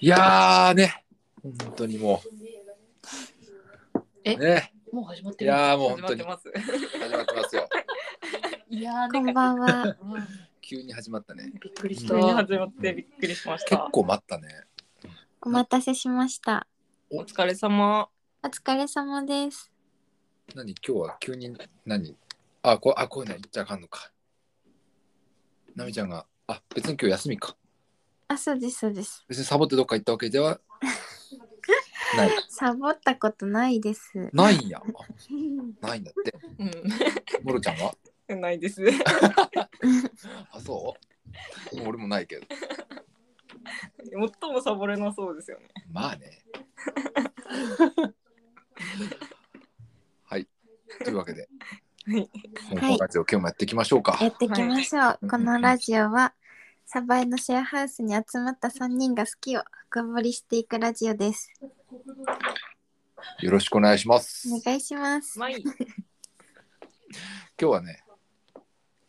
[0.00, 1.04] いやーね、
[1.42, 2.28] 本当にもう。
[4.24, 4.36] え？
[4.36, 5.52] ね、もう始まっている。
[5.52, 6.68] やーもう本当に始まってます。
[6.98, 7.68] 始まってますよ。
[8.70, 9.82] いやーこんばんは。
[9.84, 9.88] う
[10.18, 10.26] ん
[10.66, 11.52] 急に始まったね。
[11.62, 12.36] びっくりし急にた。
[12.36, 13.90] 始まってびっくりしまし結た。
[13.92, 14.48] 構待ったね。
[15.42, 16.66] お待たせしました。
[17.10, 18.08] お疲れ様。
[18.42, 19.70] お疲れ様です。
[20.54, 20.74] 何？
[20.86, 22.16] 今日は急に何？
[22.62, 24.10] あ、こあこういうの言っちゃあかんのか。
[25.74, 27.56] なみちゃんが、あ、別に今日休みか。
[28.34, 29.24] あ、そうです、そうです。
[29.28, 30.60] 別にサボってどっか行ったわけでは
[32.16, 32.30] ない。
[32.50, 34.30] サボったことないです。
[34.32, 34.82] ないんや。
[34.82, 34.82] あ
[35.86, 36.34] ないんだって。
[37.42, 37.94] うもろちゃんは？
[38.34, 38.40] ん。
[38.40, 38.82] ないです。
[40.50, 40.94] あ、そ
[41.72, 41.80] う？
[41.86, 42.46] 俺もないけど。
[44.40, 45.68] 最もサボれなそうですよね。
[45.90, 46.44] まあね。
[50.24, 50.48] はい。
[51.04, 51.48] というわけで、
[52.06, 52.30] はい。
[52.70, 54.18] 香港ラジオ今日もやっていきましょうか。
[54.20, 55.02] やっていきましょう。
[55.02, 56.34] はいこのラジオは、
[56.94, 61.52] サバエのシェアハウスに集まった3人が好きを深掘りしていくラジオです。
[63.40, 64.48] よろしくお願いします。
[64.48, 65.36] お願いします。
[65.36, 65.50] 今
[67.56, 68.04] 日はね、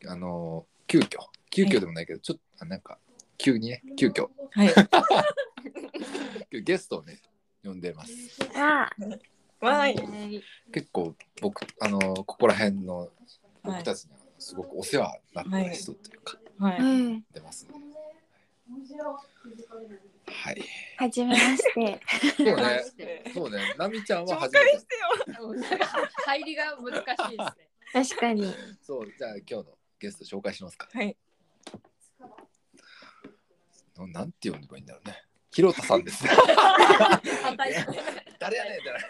[0.07, 1.19] あのー急遽
[1.51, 2.97] 急遽でもないけど、ちょっとあなんか
[3.37, 4.73] 急にね、急遽はい。
[4.73, 4.83] 今
[6.53, 7.21] 日ゲストをね
[7.63, 8.11] 呼んでます。
[8.57, 8.89] わあ、
[9.61, 10.41] まあいい。
[10.73, 13.09] 結構僕あのーここら辺のはい
[13.61, 16.79] 僕たちにはすごくお世話になった人というか、はい。
[16.79, 17.23] うん。
[17.33, 17.74] 出ますね。
[20.27, 20.61] はい。
[20.97, 22.01] はじめまして。
[22.37, 22.83] そうね。
[23.33, 23.75] そうね。
[23.77, 24.67] なみちゃんは紹初めて。
[24.67, 25.55] 介してよ。
[26.25, 26.93] 入りが難
[27.29, 27.69] しいですね。
[27.93, 28.53] 確かに。
[28.81, 30.87] そうじゃあ今日のゲスト紹介しますか。
[30.91, 31.17] はい。
[33.97, 35.21] ななんて呼んでばいいんだろうね。
[35.51, 36.25] ひろたさんです。
[38.39, 39.01] 誰やねんじゃない。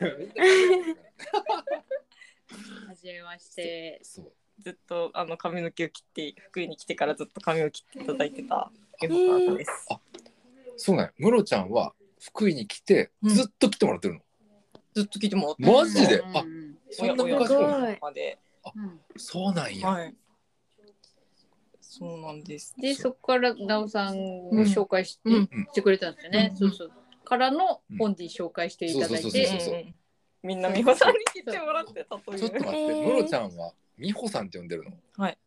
[2.87, 3.99] はじめまして。
[4.03, 4.31] そう。
[4.59, 9.71] ずっとあの髪の毛を切って福井に来てからずっと髪を切っていただいてたエモカートです。
[10.77, 11.11] そうね。
[11.17, 14.19] ムロちゃんは福井に来てうんずっと来てもらってるの？
[14.93, 16.23] ずっと聞いてもらってマジで？
[16.33, 16.45] あ
[16.91, 17.53] そんな昔。
[18.01, 18.39] まで。
[18.75, 19.89] うんそうなんや。
[19.89, 20.15] はい。
[21.79, 22.73] そうなんです。
[22.77, 24.17] で、そこからなおさん
[24.47, 26.49] を紹介して,、うんしてくれたんですよね。
[26.51, 26.91] うんそうそう。
[27.23, 29.93] からのポンディ紹介していただいそうそうて
[30.43, 32.39] みんな美穂さんに切ってもらってたという。
[32.39, 32.77] ちょっと待って。
[32.77, 34.91] えームロちゃんは美穂さんって呼んでるの？
[35.17, 35.37] はい。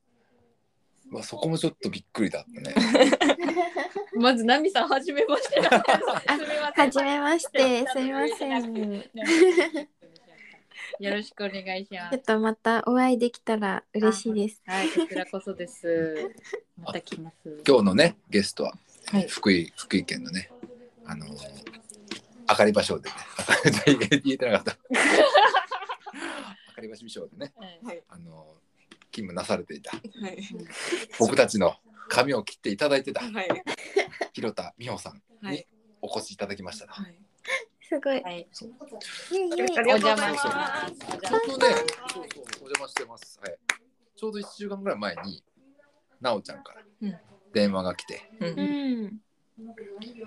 [1.11, 2.75] まあそこもちょっとびっくりだったね。
[4.15, 5.61] まず、ナミさん、はじめまして。
[5.63, 7.87] はじめまして。
[7.89, 8.93] すみません。
[10.99, 12.27] よろしくお願いしまちょっす。
[12.27, 14.63] とまたお会いできたら嬉しいです。
[14.67, 16.35] はい、こちらこそです。
[16.77, 17.63] また来ます。
[17.67, 18.75] 今日のねゲストは
[19.07, 19.27] はい。
[19.29, 20.51] 福井福井県のね
[21.05, 21.31] あのー、
[22.47, 23.15] あかり場所でね
[24.25, 24.73] 言えてなかった。
[26.71, 27.53] あかり場所賞でね
[27.83, 28.03] はい。
[28.09, 28.68] あのー
[29.19, 30.39] 勤務なされていたはい。
[31.19, 31.75] 僕たちの
[32.09, 33.49] 髪を切っていただいてたはい。
[34.33, 35.67] 広田美穂さんにはい。
[36.01, 36.87] お越しいただきました。
[36.87, 37.19] はい。
[37.89, 38.23] すごい。
[38.23, 38.47] はい、
[39.33, 42.25] イエイイエイありがとうございまお邪魔しますちょうどね、そうそう
[42.61, 43.41] お邪魔してます。
[43.43, 43.59] はい。
[44.15, 45.43] ちょうど1週間ぐらい前に、
[46.21, 47.17] なおちゃんからうん
[47.53, 48.47] 電話が来て、う。
[48.47, 49.21] うんん。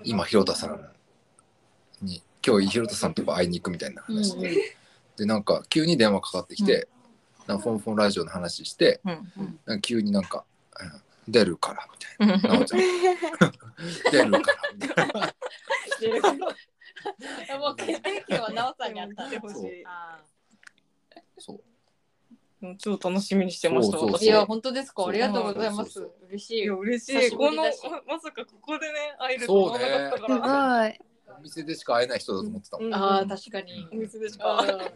[0.04, 0.92] 今、広田さん
[2.02, 4.76] に、今日、広田さんとこ会いに行くみたいな話で、
[5.16, 6.88] で、なんか、急に電話かかってきて、
[7.46, 9.58] なんかフォンフォンラジオの話して、うん。
[9.66, 10.44] なんか急になんか、
[10.80, 11.86] うん出るから
[12.20, 12.80] みたいな、なおちゃん、
[14.10, 15.06] 出るからみたい
[16.20, 17.58] な。
[17.60, 19.86] もう決定権はなおさんにあったんでほしい。
[19.86, 20.20] あ
[21.38, 21.60] そう。
[22.64, 23.98] もう超楽しみにしてました。
[23.98, 25.06] そうそうーいや、本当ですか？
[25.06, 26.12] ありがとうございますそうそう。
[26.28, 26.74] 嬉しいいや。
[26.74, 27.30] 嬉し久い。
[27.30, 27.70] このま
[28.20, 30.80] さかここでね会えると思わなかったすから。
[30.80, 31.00] ごい。
[31.38, 32.86] お店でしか会えない人だと思ってたもん。
[32.86, 33.88] うんああ、確かに。
[33.92, 34.64] お店でしあか。
[34.64, 34.92] ー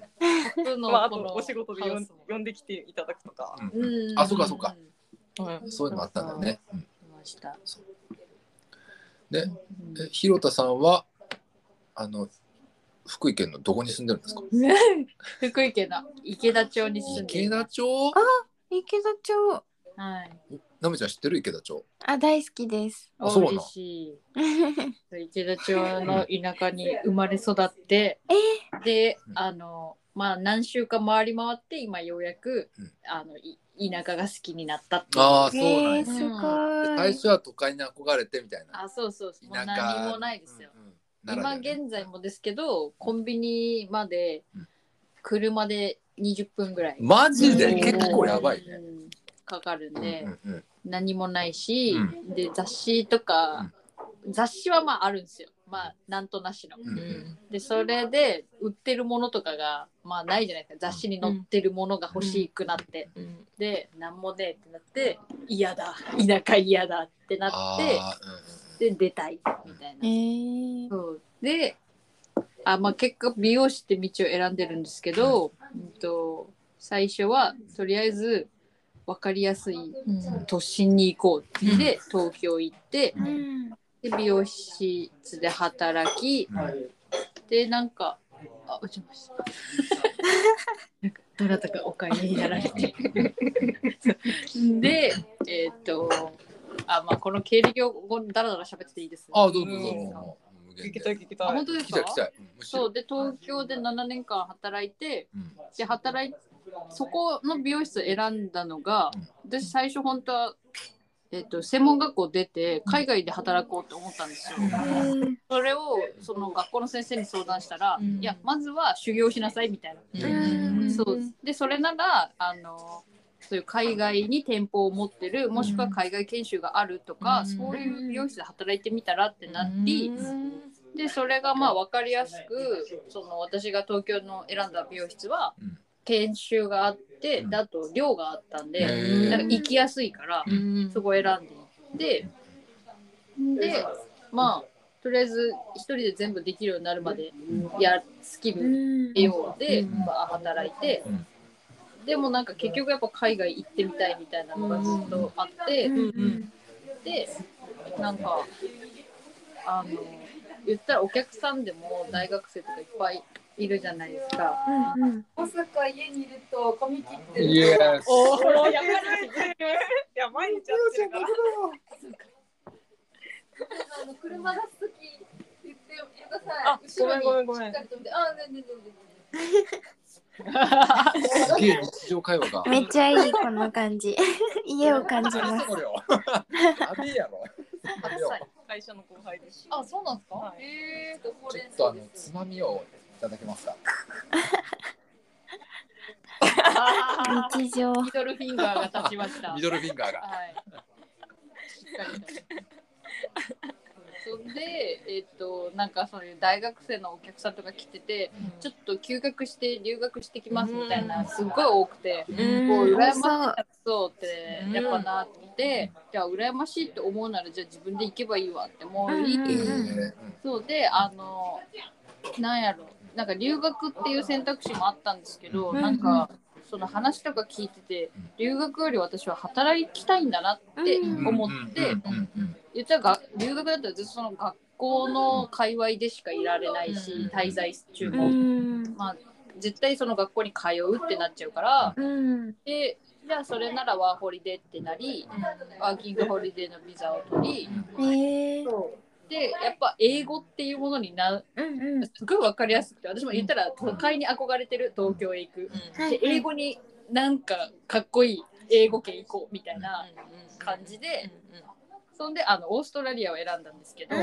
[0.65, 1.83] 初のまああことのお仕事で
[2.29, 3.57] 呼んできていただくとか。
[3.73, 4.77] うんうんあそうかそうか。
[5.39, 5.71] はい。
[5.71, 6.61] そういうのもあったんだよね。
[6.73, 6.83] うんい
[7.17, 7.59] ました。
[9.31, 9.53] で、うん
[10.01, 11.05] え広田さんは、
[11.95, 12.29] あの、
[13.07, 14.43] 福井県のどこに住んでるんですか？
[15.41, 17.51] 福井県の池田町に住んで池。
[17.51, 17.85] 田町？
[18.71, 19.65] 池田町。
[19.97, 20.61] はい。
[20.87, 21.85] なめちゃん知ってる池田町。
[22.05, 23.13] あ、大好きです。
[23.19, 24.21] あそうな嬉し
[25.17, 25.25] い。
[25.25, 28.21] 池田町の田舎に生まれ育って、
[28.85, 32.93] でうんあのまあ何週間回り回って今ようやく、うん。
[33.07, 33.59] あのい
[33.91, 35.25] 田舎が好きになったっていう。
[35.25, 36.05] ああ、そうえー、なんや。
[36.07, 36.97] すでごい。
[36.97, 38.85] 最初は都会に憧れてみたいな。
[38.85, 39.49] あそうそうそう。
[39.49, 41.39] もう田舎何もないですよ、うんうん。
[41.39, 44.69] 今現在もですけどコンビニまでうん。
[45.23, 47.73] 車で20分ぐらい、マジで？
[47.73, 47.81] うん。
[47.81, 48.75] 結構やばいね。
[48.77, 49.11] うん。
[49.45, 51.97] かかるんうんで、うんうん何もないし、
[52.31, 53.73] うで雑誌とか、
[54.29, 55.49] 雑誌はまああるんですよ。
[55.67, 56.77] まあなんとなしの。
[56.79, 56.99] うん。
[56.99, 57.39] うん。
[57.51, 60.91] でそれで売ってるものとかがまあないじゃないですか。
[60.93, 63.47] 雑誌に載ってるものが欲しくなって、うん。
[63.59, 65.19] でなんもねえってなって
[65.49, 65.95] 嫌だ。
[66.27, 70.89] 田舎嫌だってなってで出たいみたいえな。
[70.89, 71.21] ー、そう。
[71.43, 71.77] で
[72.65, 78.49] あ、まあ、結果美容師って道を選んでるんですけど、うんと最初はとりあえず
[79.07, 79.95] 分かりやすい
[80.47, 83.71] 都心に行こうって言って、東京行ってうん
[84.03, 85.11] で美容室
[85.41, 86.49] で働き
[87.49, 88.19] でなんか
[88.69, 89.35] あ落ちました。
[91.03, 92.95] なんかどなたかお帰りになられて。
[94.81, 95.13] で
[95.47, 96.09] えっ、と
[96.87, 97.95] あまあこの経歴を
[98.33, 99.29] だらだら喋ってていいです。
[99.33, 100.37] あどうぞどうぞ。
[100.77, 102.05] 聞きたい聞きたあい本当ですか？
[102.61, 102.93] そう。
[102.93, 105.53] で東京で7年間働いてうん。
[105.77, 106.35] で働い
[106.91, 109.11] そこの美容室を選んだのが
[109.47, 110.55] 私最初本当は、
[111.31, 114.59] えっと専門学校出て海外で働こうと思ったんですよ。
[114.61, 118.19] えーそれをその学校の先生に相談したら、うん。
[118.21, 120.01] いやまずは修行しなさいみたいな。
[120.29, 120.91] うん。
[120.91, 121.21] そう。
[121.45, 123.05] でそれならあの
[123.41, 127.47] そういう海外に店舗を持ってるもしくは海外研修があるとか、うん。
[127.47, 130.11] そういう美容室で働いてみたらってなり、
[130.97, 137.51] でそれがまあ分かりやすくその私が東京の選んだ美容室はうん研修があって、うん。
[137.51, 138.87] であと寮があったんで、
[139.29, 140.45] なんか行きやすいから、
[140.95, 143.87] そこを選んでいってで
[144.33, 144.65] まあ
[145.03, 147.33] とりあえず一人で全部できるようになるまで
[147.79, 150.05] やスキうルん得ようで、うん。
[150.05, 151.27] まあ、働いて、うん。
[152.07, 156.53] でもなんか結局やっぱ海外行ってみたいみたいなのがずっとあって、うんうん。
[157.05, 157.29] で
[158.01, 158.47] なんか
[159.65, 159.91] あの
[160.67, 163.23] 言ったらお客さんでも大学生とかいっぱい
[163.57, 164.55] いるじゃないですか。
[164.97, 165.27] うんうん。
[165.37, 168.77] まさか家にいると髪切ってイエスおおやばいい
[170.15, 171.27] や毎日やってるから
[174.03, 174.93] あの車出すとき
[175.65, 176.67] 言ってください。
[176.67, 177.73] あごめんごめんごめん。
[177.73, 178.65] しっかり止めてあ、ねねね
[181.27, 184.15] すげえ日常会話がめっちゃいいこの感じ。
[184.67, 185.67] 家を感じます。
[185.67, 185.95] これよ。
[186.09, 187.43] ダメやろ
[188.69, 189.67] 会社の後輩です。
[189.71, 190.35] あ、そうなんですか？
[190.37, 190.63] はい。
[190.63, 191.35] ええちょっ
[191.77, 192.31] とあの草です。
[192.31, 192.85] つまみを。
[193.06, 193.77] いただけますか？
[197.59, 197.93] 日常。
[197.93, 199.55] ミドルフィンガーが立ちました。
[199.55, 200.21] ミドルフィンガーが。
[200.21, 200.55] はい。
[201.69, 202.27] しっかりと。
[204.29, 212.37] そんで、えっ、と、なんかそういう大学生のお客さんとか来てて、ちょっと休学して留学してきますみたいな、すっごい多くて、うん。
[212.69, 220.15] こう羨ましそうってやっぱなって、じゃあ羨ましいって思うならじゃあ自分で行けばいいわって思い、う。
[220.43, 221.61] そうであの
[222.41, 222.85] なんやろ
[223.17, 225.81] なんか留学っていう選択肢もあったんですけど、うん。
[225.81, 226.29] なんか
[226.71, 231.27] その話とか聞いてて留学より私は働きたいんだなってうん。
[231.27, 231.97] 思って、
[232.75, 237.29] 言ったらが留学だったらずっとその学校の界隈でしかいられないし、うん。
[237.29, 238.95] 滞在中うも、ん。
[238.97, 239.17] まあ
[239.59, 242.55] 絶対その学校に通うってなっちゃうから、うん。
[242.67, 245.27] でじゃあそれならワーホリでってなり、
[245.81, 252.07] ワーキングホリデーのビザを取り、えーでやっぱ英語っていうものになうんうん。
[252.07, 256.79] すごい分かりやすくて私も言ったら都会に憧れてる東京へ行く、ではい英語に
[257.11, 260.07] なんかかっこいい英語圏行こうみたいな
[260.59, 261.31] 感じで、
[262.17, 264.21] そんであのオーストラリアを選んだんですけど、あ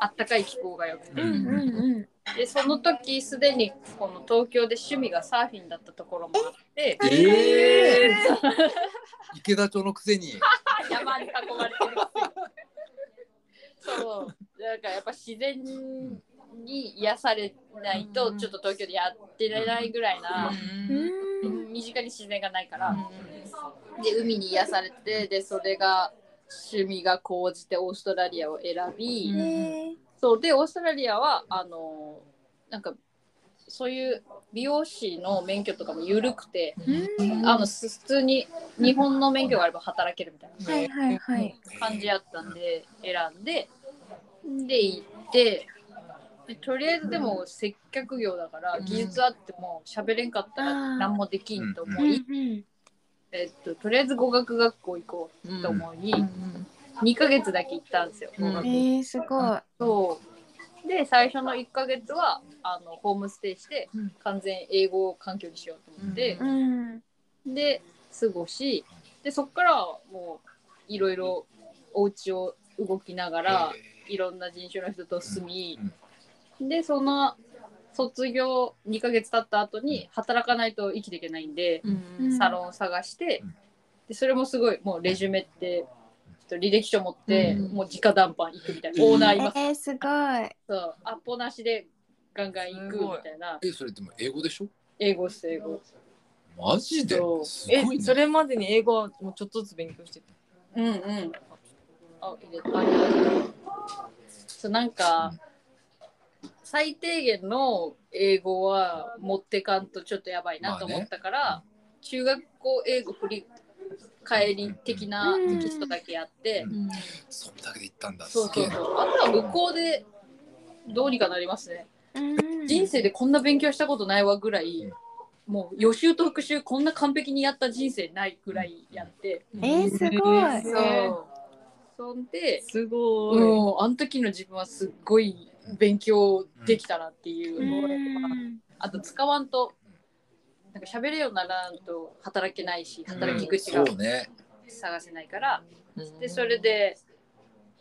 [0.00, 2.08] あったかい気候が良くて、ーうんうんうん。
[2.36, 6.98] でその時すでにこの東京で趣味がサーフィンだったところもあって。
[7.02, 8.70] えー。
[9.36, 10.34] 池田町のくせに。
[10.90, 11.96] 山に囲まれてる
[13.80, 14.62] そう。
[14.62, 15.62] なんかやっぱ自然
[16.64, 20.50] に癒されないとちょっと東京でやってられないぐらいな、
[20.88, 21.72] うん。
[21.72, 22.96] 身近に自然がないから、
[24.02, 26.12] で海に癒されてでそれが
[26.72, 29.32] 趣味が高じてオーストラリアを選び、
[30.20, 30.40] そう。
[30.40, 32.20] でオーストラリアはあの
[32.68, 32.94] なんか
[33.68, 37.46] そういう美容師の免許とかも緩くて、ーうん。
[37.46, 38.46] あの普通に
[38.78, 41.20] 日本の免許があれば働けるみたいな
[41.78, 43.68] 感じやったんで選んで
[44.66, 45.66] で行って
[46.48, 48.84] でとりあえずでも接客業だからうん。
[48.84, 52.20] 技術あっても喋れんかったら何もできんとうん思い、う
[52.58, 52.64] ん
[53.32, 56.12] えっと、とりあえず語学学校行こうと思い、
[57.02, 58.30] 2ヶ月だけ行ったんですよ。
[58.36, 59.58] えーすごい。
[59.78, 60.29] そう
[60.90, 64.10] で最初の1ヶ月はあのホームステイしてうん。
[64.24, 67.02] 完全英語環境にしようと思ってう、うん。
[67.46, 67.80] で
[68.18, 68.84] 過ごし
[69.22, 71.46] でそこからはもういろいろ
[71.94, 73.72] お家を動きながら
[74.08, 75.78] いろんな人種の人と住み、
[76.60, 77.36] でその
[77.92, 81.82] 卒業2ヶ月経った後に働かないと生きていけないんで、
[82.18, 82.36] うん。
[82.36, 83.54] サロンを探してうん。
[84.08, 85.84] でそれもすごいもうレジュメって
[86.50, 87.76] と履歴書持って、うん。
[87.76, 89.96] もう直談判行くみたいな、オーナーいますえーすご
[90.46, 90.50] い。
[90.68, 90.96] そう。
[91.04, 91.86] アポなしで
[92.34, 93.58] ガンガン行くみたいな。
[93.62, 94.66] えそれでも英語でしょ？
[94.98, 95.80] 英語っす英語。
[96.58, 97.16] マジで？
[97.16, 97.44] そう。
[97.44, 97.96] すごいね。
[97.98, 100.20] えそれまでに英語はもうちょっとずつ勉強して？
[100.20, 101.32] たうんうん。
[102.20, 102.98] あ入れあ入れ
[104.46, 105.32] そうなんか、
[106.62, 111.62] 最低限の英語は持ってかんとちょっとやばいなと思ったから、
[112.02, 113.46] 中学校英語振り
[114.30, 116.88] 返り的なテキストだけやって、うん。
[117.28, 118.26] それだけで行ったんだ。
[118.26, 118.72] そうそうそう。
[118.72, 120.06] あとは向こうで
[120.88, 121.88] どうにかなりますね。
[122.14, 122.20] う
[122.62, 122.66] ん。
[122.68, 124.88] 人生でこんな勉強したことないわぐらい
[125.48, 130.62] もう予習と復習こんな完璧にやった人生ないぐらいやって、えー、すごい。
[130.62, 131.26] そう。
[131.96, 133.38] そんで、すごい。
[133.38, 137.66] うん、あの時の自分はすっごい勉強できたなっていう。
[137.66, 138.60] のを、うん。
[138.78, 139.72] あと使わんと
[140.72, 144.30] なんか喋れるようにならんと働けないし働き口がそうね。
[144.68, 145.62] 探せないから、
[145.96, 146.20] うん。
[146.20, 146.96] でそれで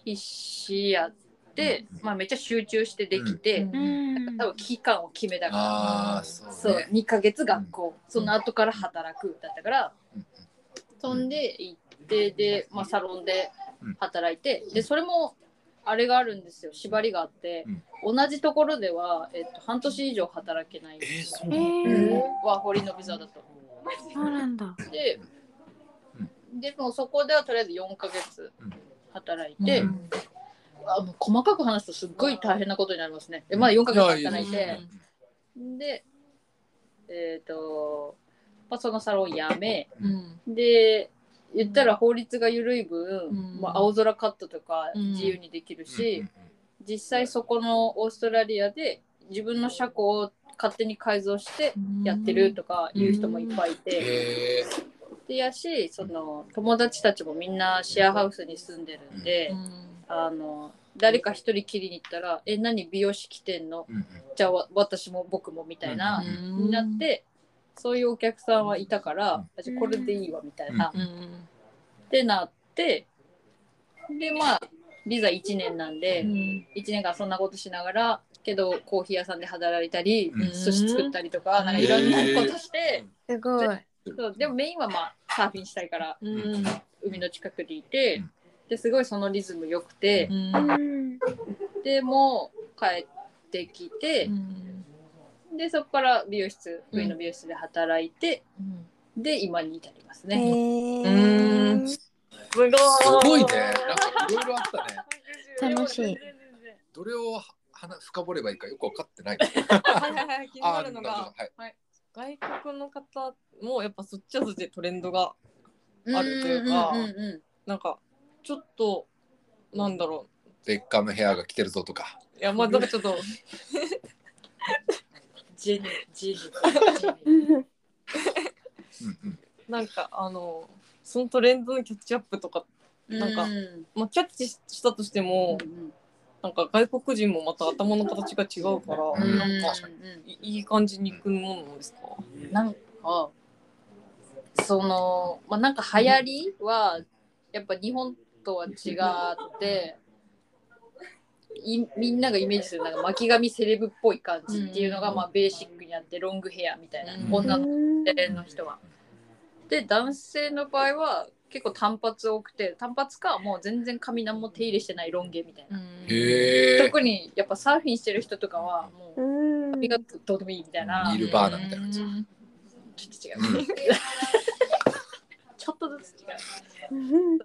[0.03, 1.15] 必死やっ
[1.55, 3.75] て、まあ、めっちゃ集中してできて、うん。
[3.75, 4.37] うん。
[4.37, 6.23] 多分期間を決めたから。
[6.23, 6.87] そうそうね。
[6.91, 10.25] 2ヶ月学校、その後から働くだったから、うん。
[10.99, 13.51] そんで行ってで、まあ、サロンで
[13.99, 15.35] 働いてでそれも
[15.89, 16.73] あれがあるんですよ。
[16.73, 17.65] 縛りがあって、
[18.03, 20.97] 同じところでは、えっと、半年以上働けない。
[20.97, 23.43] んえー、ですよ、ワーホリのビザだと。
[24.13, 24.75] そうなんだ。
[24.91, 25.19] で
[26.53, 28.51] でもそこではとりあえず4ヶ月
[29.13, 30.09] 働いて、うん。
[30.85, 33.45] あもう細かく話すとすっごい大変なことになりますね。
[33.49, 34.77] でまあ4ヶ月働いいや。
[34.77, 34.79] て、
[35.55, 36.03] で、
[37.07, 38.15] えっ、と、
[38.69, 40.07] まあ、そのサロン辞め、う
[40.51, 40.55] ん。
[40.55, 41.09] で、
[41.55, 43.61] 言ったら法律が緩い分、うん。
[43.61, 45.11] まあ、青空カットとかうん。
[45.13, 46.29] 自由にできるし、うん
[46.87, 51.73] 実際そこのオーストラリアで自分の車庫を勝手に改造して
[52.05, 54.65] やってるとかいう人もいっぱいいて、
[55.27, 59.53] でやしその友達たちもみんなシェアハウスに住んでるんで、
[60.07, 63.85] あの誰か一人きりに行ったら「え何美容師来てんの？
[64.37, 66.63] じゃあわ私も僕も」みたいな、うん。
[66.67, 67.25] になって
[67.79, 69.41] そういうお客さんはいたから、うん。
[69.57, 71.01] あじゃあこれでいいわみたいな、うん。
[71.01, 71.05] っ
[72.09, 73.07] てなって
[74.19, 74.61] でまあ
[75.07, 76.67] ビザ1年なんで、うん。
[76.75, 80.51] 1年間そんなことしながらけどコーヒー屋さんで働いたり、うん。
[80.51, 83.67] 寿司作ったりとかなんかいろんなことして、すごい。
[84.17, 86.63] そうでもメインはまあサーフィンしたいからうん。
[87.01, 88.31] 海の近くにいて、うん。
[88.69, 91.19] ですごいそのリズム良くて、うん。
[91.83, 94.29] でもう帰ってきて、
[95.57, 98.43] でそこから美容室うん海の美容室で働いて、
[99.17, 100.51] で今に至りますえね。
[101.03, 102.11] ー、す
[102.55, 102.71] ごい。
[102.71, 102.77] す
[103.27, 103.45] ごいね。
[103.45, 104.63] なんかいろいろあっ
[105.59, 105.75] たね。
[105.75, 106.17] 楽しい。
[106.93, 107.33] どれを
[107.71, 109.37] はな深掘ればいいかよく分かってない。
[109.37, 111.75] はいはいはい気になあるのがはい。
[112.13, 115.33] 外国の方もやっぱそっちはそっちでトレンドが
[116.07, 117.99] あるといううかんうんうんうんなんか
[118.43, 119.07] ちょっと
[119.73, 120.27] なんだろ
[120.65, 122.19] ベッカムヘアが来てるぞとか。
[122.35, 123.15] ういやまあなんかちょっと
[125.59, 127.65] ジェニジェニ。
[129.67, 130.69] なんかあの
[131.03, 132.65] そのトレンドのキャッチアップとか、
[133.07, 133.85] なんかうん。
[133.93, 135.57] まあ、キャッチしたとしても
[136.41, 139.87] なんか外国人もまた頭の形が違うから、うんなんか確か
[140.25, 141.99] いいい感じにいくものなんですか、
[142.51, 143.29] なんか
[144.63, 146.99] そのまあなんか流行りは
[147.51, 148.73] やっぱ日本とは違っ
[149.59, 150.08] てい
[151.97, 158.77] みんながイメージするなんか巻き髪セレブっぽい感じっていうのがうんまあベーシックにあってロングヘアみたいな、うん女の人は。
[159.67, 165.79] で男性の場合は結構単発多くて単発かもう全然髪何も手入れしてないロン毛みたいな。
[166.85, 169.71] 特にやっぱサーフィンしてる人とかはもううん。
[169.71, 171.11] 髪がどうでもいいみたいな。
[171.11, 172.27] ニルバーナみたいな感じうん
[172.95, 173.65] ちょっと違う。
[175.57, 177.39] ちょっとずつ違う。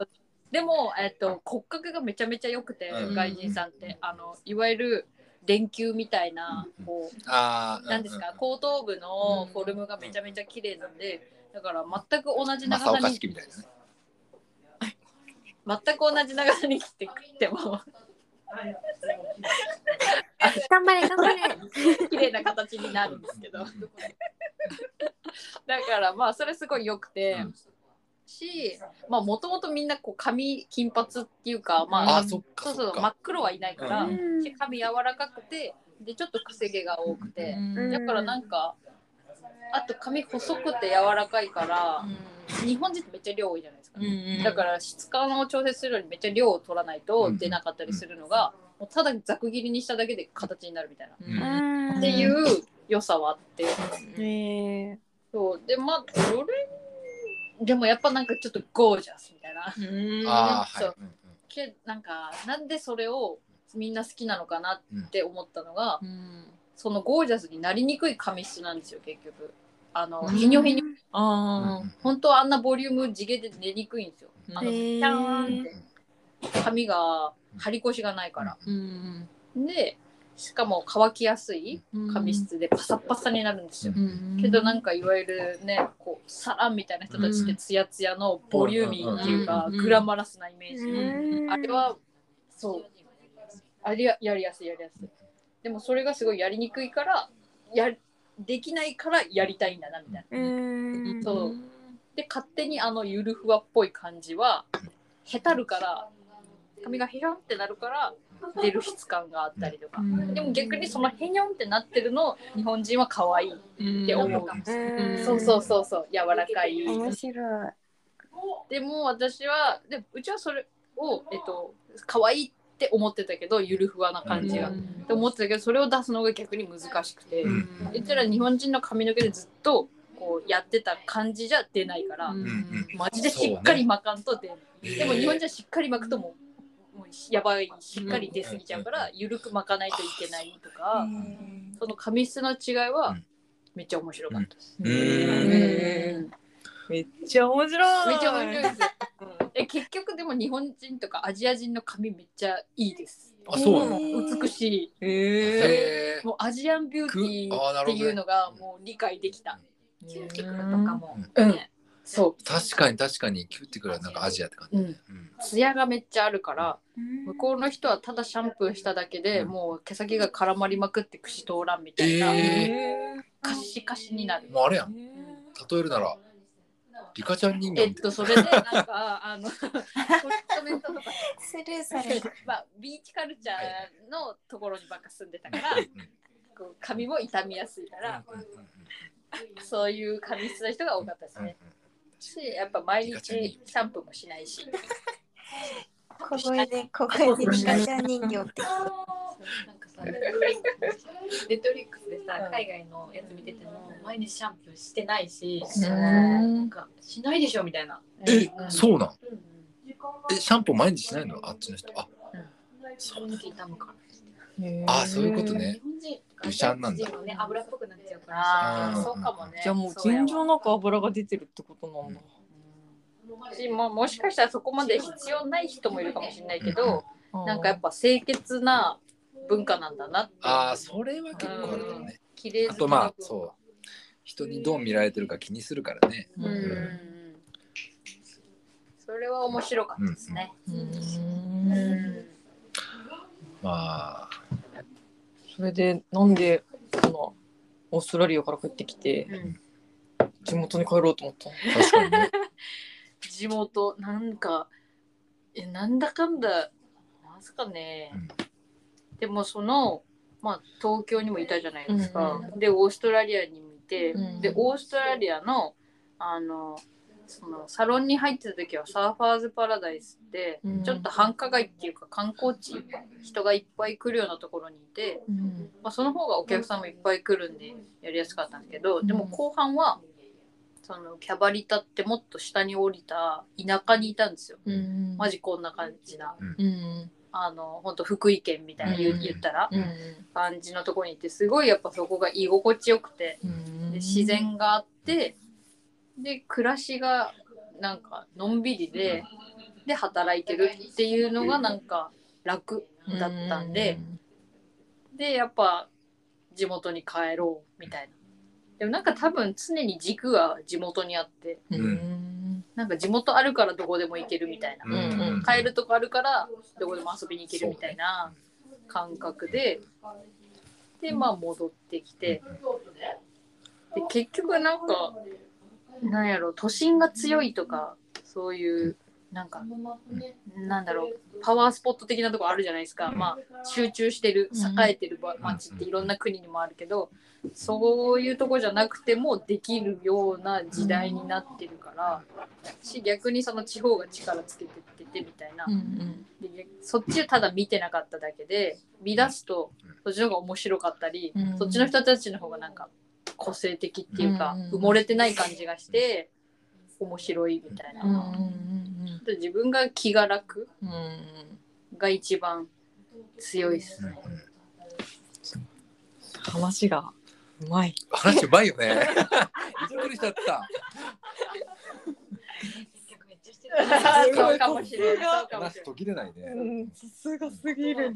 [0.54, 3.14] でも、えっと、骨格がめちゃめちゃ良くて、うん。
[3.14, 3.98] 外人さんって。
[4.00, 5.08] あのいわゆる
[5.44, 7.88] 電球みたいな、こうああ。
[7.88, 13.64] なんですか、後頭部のフォルムがめちゃめちゃ綺麗なんでだから全く同じ長正岡さに式みたいなね。
[15.84, 17.58] 全く同じ長さに切ってくっても。
[20.70, 22.08] 頑張れ頑張れ。
[22.10, 23.58] 綺麗な形になるんですけど。
[25.66, 27.54] だからまあそれすごい良くて、うん
[28.26, 28.78] し
[29.08, 33.00] まあもともとみんなこう髪金髪っていうかまああ、そっかそうそうそっか。
[33.00, 34.42] 真っ黒はいないから、うん。
[34.42, 37.90] し髪柔らかくてでちょっとくせ毛が多くて、うん。
[37.90, 38.74] だからなんか
[39.72, 42.04] あと髪細くて柔らかいから、
[42.64, 47.38] 日本人ってめっちゃ量多いじゃないですか、うんだから質感を調節するのにめっちゃ量を取らないとうん。
[47.38, 51.16] 出なかったりするのが、もうただざく切りにしただけで形になるみたいな、
[51.92, 51.98] うん。
[51.98, 53.64] っていう良さはあって。
[54.18, 54.98] え
[55.32, 55.60] そう。
[55.66, 56.68] でまあそれ
[57.60, 59.74] でもやっぱなんかちょっとゴージャスみたいな。
[59.76, 60.28] うん。
[60.28, 60.82] ああ、 はい。
[60.82, 60.96] そう。
[61.48, 63.38] けなんかなんでそれを
[63.74, 66.46] みんな好きなのかなって思ったのが、うん。
[66.76, 69.54] そのゴージャスになりにくい髪質なんですよ結局。
[69.92, 70.36] あのうん。
[70.36, 70.84] ひにょひにょ。
[71.12, 74.30] あ本当はあんなボリューム地毛で出にくいんですよ。
[74.54, 75.74] あのへーピャーンって
[76.64, 78.56] 髪が張り腰がないから。
[78.66, 79.28] うん。
[79.56, 79.96] で
[80.36, 83.94] しかも乾きやすい髪質でパサッパサになるんですよ。
[84.40, 91.96] けどなんかいわゆるねこうサランみたいな人たちってツヤツヤのボリューミーっていうかうんグラマラスなイメージ、うんあれは
[92.56, 92.84] そう。
[93.82, 95.08] あれややりやすいやりやすい。
[95.62, 97.28] でもそれがすごいやりにくいから
[97.72, 97.90] や
[98.38, 100.38] できないからやりたいんだなみたいな。
[100.38, 100.40] う
[101.18, 101.54] んそう。
[102.16, 104.64] で勝手にあのゆるふわっぽい感じは
[105.24, 106.08] へたるから
[106.82, 108.14] 髪がへひょんってなるから
[108.60, 110.02] 出る質感があったりとか。
[110.34, 115.24] でも逆にそのへにょんってなってるの日本人は可愛いって思うかもしれない、うん。
[115.24, 116.82] そうそうそうそう柔らかい。
[116.86, 117.70] 面白い。
[118.68, 121.74] でも私はでもうちはそれをえっと
[122.06, 124.72] 可愛いって思ってたけどゆるふわな感じが、っ
[125.06, 127.68] て思ってたけどそれを出すのが逆に難しくて、うん。
[127.92, 132.42] 言ったら日本人の髪の毛でずっとこうやってた感じじゃ出ないから、うん。
[132.42, 132.88] うん。
[132.96, 134.58] マジでしっかり巻かんと出ない、
[134.98, 136.43] でも日本人はしっかり巻くともうもう
[137.30, 141.06] やばいしっかり出過ぎちゃうから、ゆるく巻かないといけないとか、
[141.78, 143.24] その髪質の違いはうん。
[143.74, 144.76] めっちゃ面白かったです。
[146.88, 148.08] めっちゃ面白い。
[148.08, 148.80] めっちゃ面白いです。
[148.80, 148.88] よ。
[149.54, 153.34] え結局でも日本人とかアジア人の髪めっちゃいいです。
[153.48, 153.98] あそうなの？
[154.40, 154.92] 美しい。
[155.00, 156.26] へえへー。
[156.26, 159.58] もうアジアンビューティーっていうのがもう理解できた。
[160.06, 161.58] キューティクルとかも、うん
[162.04, 164.76] ねそ確かに確かにキューティクルはなんかアジアって感う。
[164.76, 164.86] じ、うん。
[164.86, 165.30] うん。
[165.40, 166.78] ツヤがめっちゃあるから、
[167.26, 169.48] 向こうの人はただシャンプーしただけで、うん。
[169.48, 174.48] もう毛先が絡まりまくって櫛通らんみたいな、えカシカシになる。
[174.50, 174.94] もうあれやん。
[174.94, 176.16] 例えるなら
[177.14, 179.80] リカちゃん人形えっとそれでなんかあのトリー
[180.56, 181.12] トメントとか。
[181.38, 185.76] スルーされるまあビーチカルチャーのところにばっか住んでたから、
[186.58, 189.64] こう髪も傷みやすいから、な、うんうんうん。
[189.64, 191.56] そういう髪質の人が多かったですね。
[192.24, 194.66] しやっぱ毎日シャンプーもしないし。
[196.20, 198.62] 小声で小声でリカちゃん人形って。
[198.62, 200.14] なんかさ、ネッ
[201.60, 208.00] トフリックスでさ、海外のやつ見てても、毎日シャンプーしてないし、なんかしないでしょみたいな。
[208.26, 208.70] え、うん。
[208.70, 209.08] そうなん？
[209.08, 209.38] うん
[210.30, 211.38] えシャンプー毎日しないの？
[211.42, 211.92] あっちの人。
[211.98, 212.08] あ
[213.12, 213.94] 髪の毛傷むから。
[214.86, 215.74] あそういうことね。
[215.74, 218.40] 日本人ブシャンなんだね、油っぽくなっちゃうから。
[218.40, 219.60] ああ、うんそうかもね。
[219.62, 222.20] じゃあもう尋常なく油が出てるってことなんだ。
[223.56, 227.60] しももしかしたらそこまで必要ない人もいるかもしれないけど、なん。
[227.60, 228.98] かやっぱぱ清潔な
[229.48, 229.96] 文化なん。
[229.96, 230.34] だなって。
[230.42, 233.52] ああそれは結構あるかもね綺麗好きあとまあそう
[234.24, 236.44] 人にどう見られてるか気にするからねうん。
[236.44, 236.52] うん。
[236.52, 237.40] うん。
[238.98, 240.52] それは面白かったですね。
[240.68, 240.90] うん。
[243.62, 243.70] ま
[244.23, 244.23] あ
[245.54, 246.64] それでなんで
[247.02, 247.34] その
[247.90, 249.60] オーストラリアから帰ってきてうん。
[250.44, 251.54] 地元に帰ろうと思ったの？
[251.74, 252.30] 確かにね。
[253.30, 254.68] 地元なんか
[255.54, 256.70] えなんだかんだ
[257.24, 258.28] なんすかね、うん。
[259.18, 260.02] でもその
[260.42, 264.40] まあ東京にもいたじゃないですか、うでオーストラリアにもいて、うん。
[264.40, 265.74] でオーストラリアの
[266.18, 266.76] あの
[267.26, 270.82] そのサロンに入ってた時はサーファーズパラダイスって、うん。
[270.82, 272.84] ちょっと繁華街っていうか観光地
[273.22, 275.22] 人がいっぱい来るようなところにいて、
[275.82, 279.06] まあ、その方がお客さんもいっぱい来るんでやりやすかったんですけど、うん。
[279.06, 280.00] でも後半は
[280.82, 284.58] そのキャバリタってもっと下に降りた田舎にいたんですよ。
[284.64, 285.16] うん。
[285.16, 287.10] マジこんな感じなうん。
[287.32, 289.20] あの本当福井県みたいな言,、うん。
[289.20, 289.84] 言ったらうん。
[290.34, 293.90] 感じのところにいてすごいやっぱそこが居心地よくてうん。
[293.92, 295.36] で自然があって
[296.18, 297.32] で暮らしが
[297.80, 299.24] なんかのんびりで
[299.86, 302.10] で働いてるっていうのがなんか
[302.44, 303.98] 楽だったんで、
[305.16, 305.88] でやっぱ
[306.54, 308.14] 地元に帰ろうみたいな。
[308.78, 311.80] でもなんか多分常に軸が地元にあってうん。
[311.80, 312.24] うん
[312.74, 316.48] なんか地元あるからどこでも行けるみたいな、うんうん帰るとこあるから
[316.80, 318.32] どこでも遊びに行けるみたいな
[318.88, 319.80] 感覚で、
[321.00, 322.42] でまあ戻ってきて。
[323.94, 325.14] で結局なんか
[326.02, 328.96] なんやろ都心が強いとかそういう
[329.32, 329.62] なんか
[330.56, 337.10] なんだろうパワースポット的なとこあるじゃないですか、まあ集中してる栄えてるば街っていろんな国にもあるけど
[337.52, 342.22] そういうとこじゃなくてもできるような時代になってるから
[342.80, 349.72] し逆にその地方が力つけてっててみたいな、うんでそっちをただ見てなかっただけで見出すと
[350.04, 351.58] そっちの方が面白かったり、うん。
[351.58, 352.88] そっちの人たちの方がなんか
[353.36, 356.30] 個性的っていうか、うん埋もれてない感じがして
[356.98, 360.68] 面白いみたいな、うんうんで自分が気が楽
[361.96, 362.68] が一番
[363.38, 364.18] 強いですね。
[366.42, 367.12] 話が
[367.60, 367.94] うまい。
[368.10, 369.06] 話うまいよね。
[369.88, 370.68] びっくりしちゃった
[374.34, 374.84] そうかも。
[374.84, 375.46] しれない。
[375.50, 376.42] 話途切れないね。
[376.42, 378.14] うんさすがすぎる。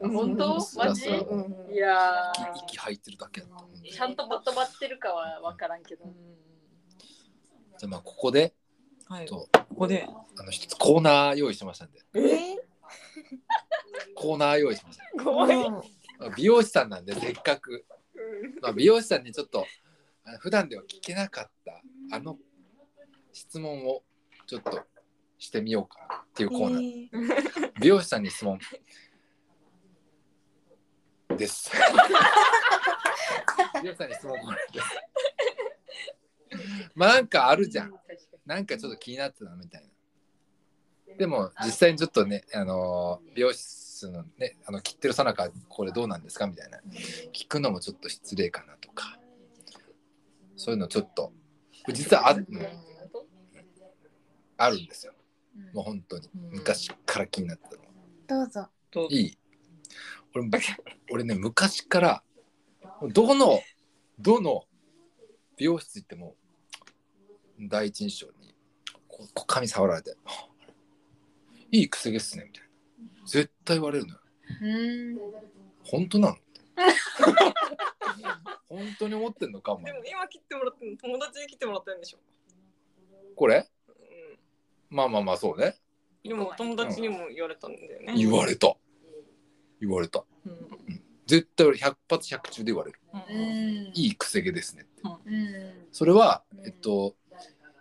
[0.00, 0.58] 本当？
[0.76, 1.08] マジ？
[1.08, 6.04] いや息息入ってるだけちゃんとまとまってるかは分からんけど。
[7.78, 8.54] じゃあまあここで
[9.06, 9.26] はい。
[9.26, 10.08] とここで。
[10.36, 12.56] あの一つコーナー用意しましたんで、え
[14.16, 15.24] コーナー用意しました。
[15.24, 15.56] 怖い
[16.36, 17.84] 美容師さんなんでせっかく、
[18.62, 19.66] まあ、美容師さんにちょっと
[20.40, 21.82] 普段では聞けなかった
[22.16, 22.38] あの
[23.32, 24.02] 質問を
[24.46, 24.80] ちょっと
[25.44, 28.58] してみようかなっていうコーナー、美容師さんに質問
[31.36, 31.70] です。
[33.82, 34.86] 美容師さんに質問コーナーです。
[36.96, 37.94] まあなんかあるじゃん。
[38.46, 41.16] なんかちょっと気になってたなみたいな。
[41.16, 46.80] でも実際にちょっとね、あのー美容室のね、あの切ってるさなかこれどうなんですかみたいな
[47.32, 49.18] 聞くのもちょっと失礼かなとか、
[50.56, 51.32] そういうのちょっと
[51.92, 52.46] 実はあ,、うん
[54.56, 55.12] あるんですよ。
[55.72, 56.28] もう本当に。
[56.50, 57.82] 昔から気になってたの。
[58.26, 58.68] どうぞ。
[58.90, 59.38] といい。
[60.34, 60.48] 俺
[61.12, 62.22] 俺ね昔から
[63.12, 63.60] どの
[64.18, 64.64] どの
[65.56, 66.36] 美容室行っても
[67.60, 68.54] 第一印象に
[69.06, 70.16] ここ髪触られて
[71.70, 72.70] 「いいくせ毛っすね」みたいな。
[73.26, 74.20] 絶対言われるのよ。
[74.60, 75.18] うん。
[75.84, 76.36] 本当なの？
[78.68, 79.92] 本当に思ってんのかお前。
[79.92, 82.18] でも今切ってもらってんの友達に切ってもらったんでしょ、
[83.36, 83.58] これ？
[83.58, 83.68] う
[84.94, 85.74] まあまあまあそうね。
[86.24, 88.74] ん、でも友達にも言われたんだよね、言われた。
[89.80, 90.24] 言われた。
[90.46, 91.02] うん。
[91.26, 93.00] 絶対俺100発100中で言われる。
[93.12, 93.20] うん。
[93.20, 93.92] うん。
[93.94, 95.02] いいくせ毛ですねって。
[95.02, 95.86] うん。
[95.90, 97.16] それはえっと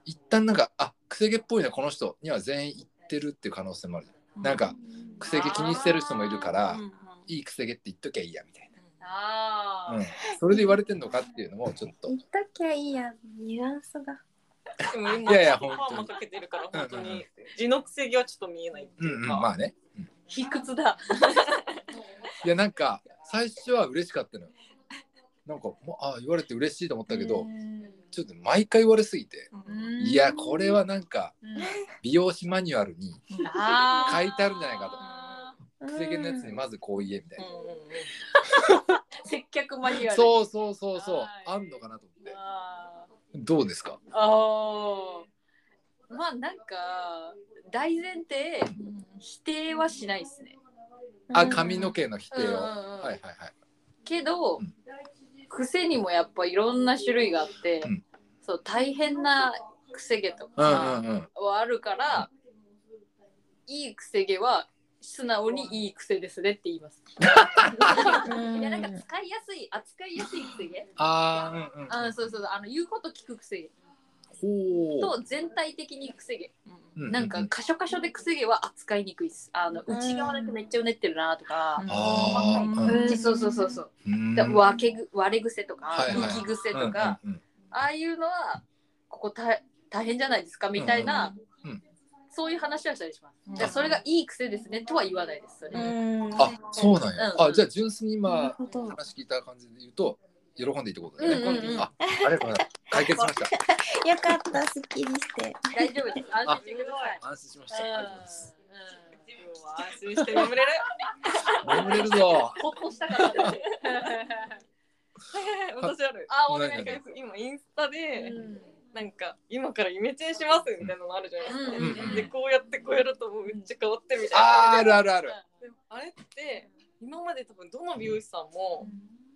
[0.05, 2.17] 一旦なんかあくせ毛っぽいなこの人。
[2.21, 4.07] には全員言ってるっていう可能性もある。
[4.41, 4.73] なんか
[5.19, 6.93] くせ毛気にしてる人もいるからうん
[7.27, 8.69] いいくせ毛って言っときゃいいやみたい
[9.03, 9.93] ああ。
[9.93, 10.05] な、うん、
[10.39, 12.07] それで言われてんのかっていうのもちょっと。
[12.07, 14.19] 言っときゃいいや、ニュアンスが。
[14.93, 15.97] でも今いやいやパ本当に。
[15.97, 17.11] ーマかけてるから本当うんうん。
[17.11, 17.25] うんに
[17.57, 19.75] 地のくせ毛はちょっと見えないってうんいうか、うんまあね。
[20.27, 20.97] 卑屈だ。
[22.45, 24.51] いやなんか最初は嬉しかったのよ。
[25.45, 27.45] なんかもうあ言われて嬉しいと思ったけど
[28.11, 30.05] ちょっと毎回言われすぎてうん。
[30.07, 31.33] いやこれはなんか
[32.01, 33.13] 美容師マニュアルに
[33.53, 35.13] あ書いてあるんじゃないかと。
[35.85, 37.39] くせ毛のやつにまずこう言えみたい
[38.87, 40.15] な、 接客マニュアル。
[40.15, 41.17] そうそうそうそう。
[41.17, 41.27] はい。
[41.45, 42.33] あんのかなと思って。
[42.35, 43.05] あ
[43.35, 43.99] どうですか？
[44.09, 46.15] ーあー。
[46.15, 47.33] まあなんか
[47.71, 48.61] 大前提
[49.19, 50.55] 否定はしないですね。
[51.33, 53.53] あ髪の毛の否定を、うんうんうんはいはいはい。
[54.03, 54.73] けど、うん。
[55.49, 58.03] 癖にもやっぱいろんな種類があって、うん。
[58.41, 59.53] そう大変な
[59.91, 61.27] 癖毛とうんかうんうん。
[61.35, 62.29] はあるから、
[63.65, 64.67] いい癖毛は
[65.03, 67.03] 素直にいい癖ですねって言います。
[67.19, 67.23] い
[68.61, 70.67] やなんか使いやすい扱いやすい癖。
[70.69, 71.93] 毛あーうんうん。
[71.93, 72.49] あそうそうそう。
[72.51, 73.57] あの言うこと聞く癖。
[73.63, 73.69] 毛
[74.41, 75.01] ほう。
[75.01, 76.51] と全体的に癖毛。
[76.95, 79.49] うなんか箇所箇所で癖毛は扱いにくいです。
[79.51, 83.01] あの内側だけめっちゃうねってるなとか、あーうん。
[83.01, 83.91] うんそうそうそうそう。
[84.07, 84.35] うん。
[84.35, 87.41] だ分けぐ割れ癖とか、浮き癖とか、うんうん
[87.75, 88.61] ああいうのは
[89.09, 91.52] ここ大大変じゃないですかみたいな、うんうん
[92.33, 93.35] そういう話はしたりします。
[93.47, 93.53] うん。
[93.53, 95.59] だからそれがいい癖ですねとは言わないです。
[95.59, 95.77] それう
[96.29, 96.33] ん。
[96.41, 97.41] あそうなんや、うん。
[97.41, 98.87] あじゃあ純粋にな今。
[98.89, 100.17] 話聞いた感じで言うと
[100.55, 101.79] 喜んでいいってことだよね、うんうんうん。
[101.79, 102.69] あありがとうございます。
[102.91, 103.45] 解決しました。
[104.09, 105.53] よかった、すっきりして。
[105.75, 106.29] 大丈夫です。
[106.35, 107.19] 安心してください。
[107.21, 107.77] 安心しました。
[107.77, 108.55] ありがとうございます。
[109.25, 110.71] 自分は安心して眠れる？
[111.67, 112.53] 眠れるぞ。
[112.61, 113.33] ほっとしたから。
[115.81, 116.27] 私ある。
[116.29, 117.11] あ、おお願い願いします。
[117.15, 118.61] 今インスタで、うん
[118.93, 122.15] なんか今からイメチェンしますみたいなのあるじゃないですか、うんうんうん。
[122.15, 124.73] でこうやってこうやるともうめっちゃ変わってみたいな。
[124.73, 125.29] あーあるあるある。
[125.61, 126.69] でもあれって
[127.01, 128.87] 今まで多分どの美容師さんも、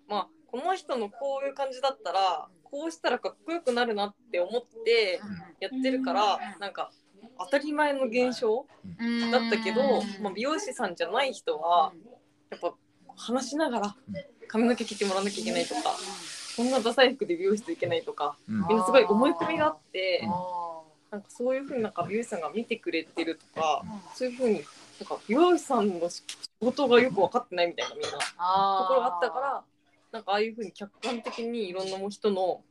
[0.08, 5.20] まあこの人のこういう感じだったらこうしたらかっこよくなるなって思って
[5.60, 6.92] やってるからなんか
[7.40, 8.66] 当たり前の現象
[9.00, 9.32] うん。
[9.32, 9.82] だったけど、
[10.22, 11.92] まあ、美容師さんじゃない人は
[12.50, 12.74] やっぱ
[13.18, 13.96] 話しながら
[14.48, 15.82] 髪の毛切ってもらわなきゃいけないとか
[16.58, 18.68] こんなダサい服で美容室行けないとかうん。
[18.68, 23.84] みんなすごい思い込みがあってあなんかそういうふうになんか美容師さんが見てくれてるとか
[24.16, 24.64] そういうふうになん
[25.08, 26.24] か美容師さんの仕
[26.60, 29.64] 事がよく分かってないみたいなみんなとあころがあったから
[30.12, 32.62] なんかああいうふうに客観的にいろんな人の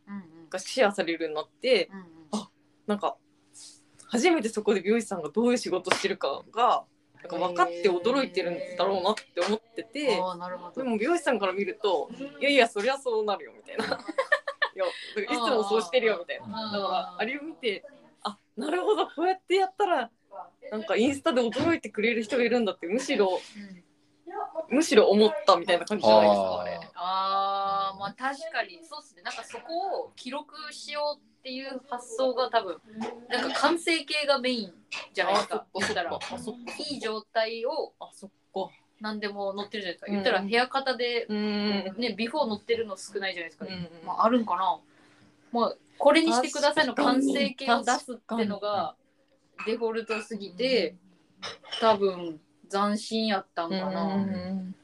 [0.50, 1.98] がシェアされるようになってうん
[2.40, 2.46] うん。
[2.86, 3.16] なんか
[4.08, 6.84] 初めてそこで美容師さんがどういう仕事してるかが
[7.26, 10.18] か分かって驚いてるんだろうなって思ってて。
[10.20, 12.10] あーでも美容師さんから見ると
[12.40, 13.84] いやいやそりゃそうなるよみたいな。
[14.74, 14.84] いや
[15.24, 16.72] いつもそうしてるよみたいな。
[16.72, 17.84] だからあれを見て
[18.22, 20.10] あなるほどこうやってやったら
[20.70, 23.40] なんかインスタで驚いてくれる人がいるんだってむしろ
[24.68, 26.80] むしろ思ったみたいな感じじゃないですかあれ。
[26.94, 29.22] あーままあ確かにそうですね。
[29.22, 32.76] なんかそこを記録しようっていう発想が多分
[33.28, 34.72] なんか完成形がメイン
[35.12, 35.56] じゃないですか。
[35.56, 36.18] あ言ったら。
[36.90, 38.70] いい状態をあそっか。
[39.00, 40.06] 何でも載ってるじゃないですか。
[40.08, 40.42] うん言ったら。
[40.42, 44.78] 部屋型でうんねビフォー載ってるの少ないじゃないですか、うんまあ、あるんかな。
[45.52, 48.96] まあこれにしてくださいの完成形を出すってのが
[49.66, 50.96] デフォルトすぎて
[51.80, 54.74] 多分斬新やったんかな、うん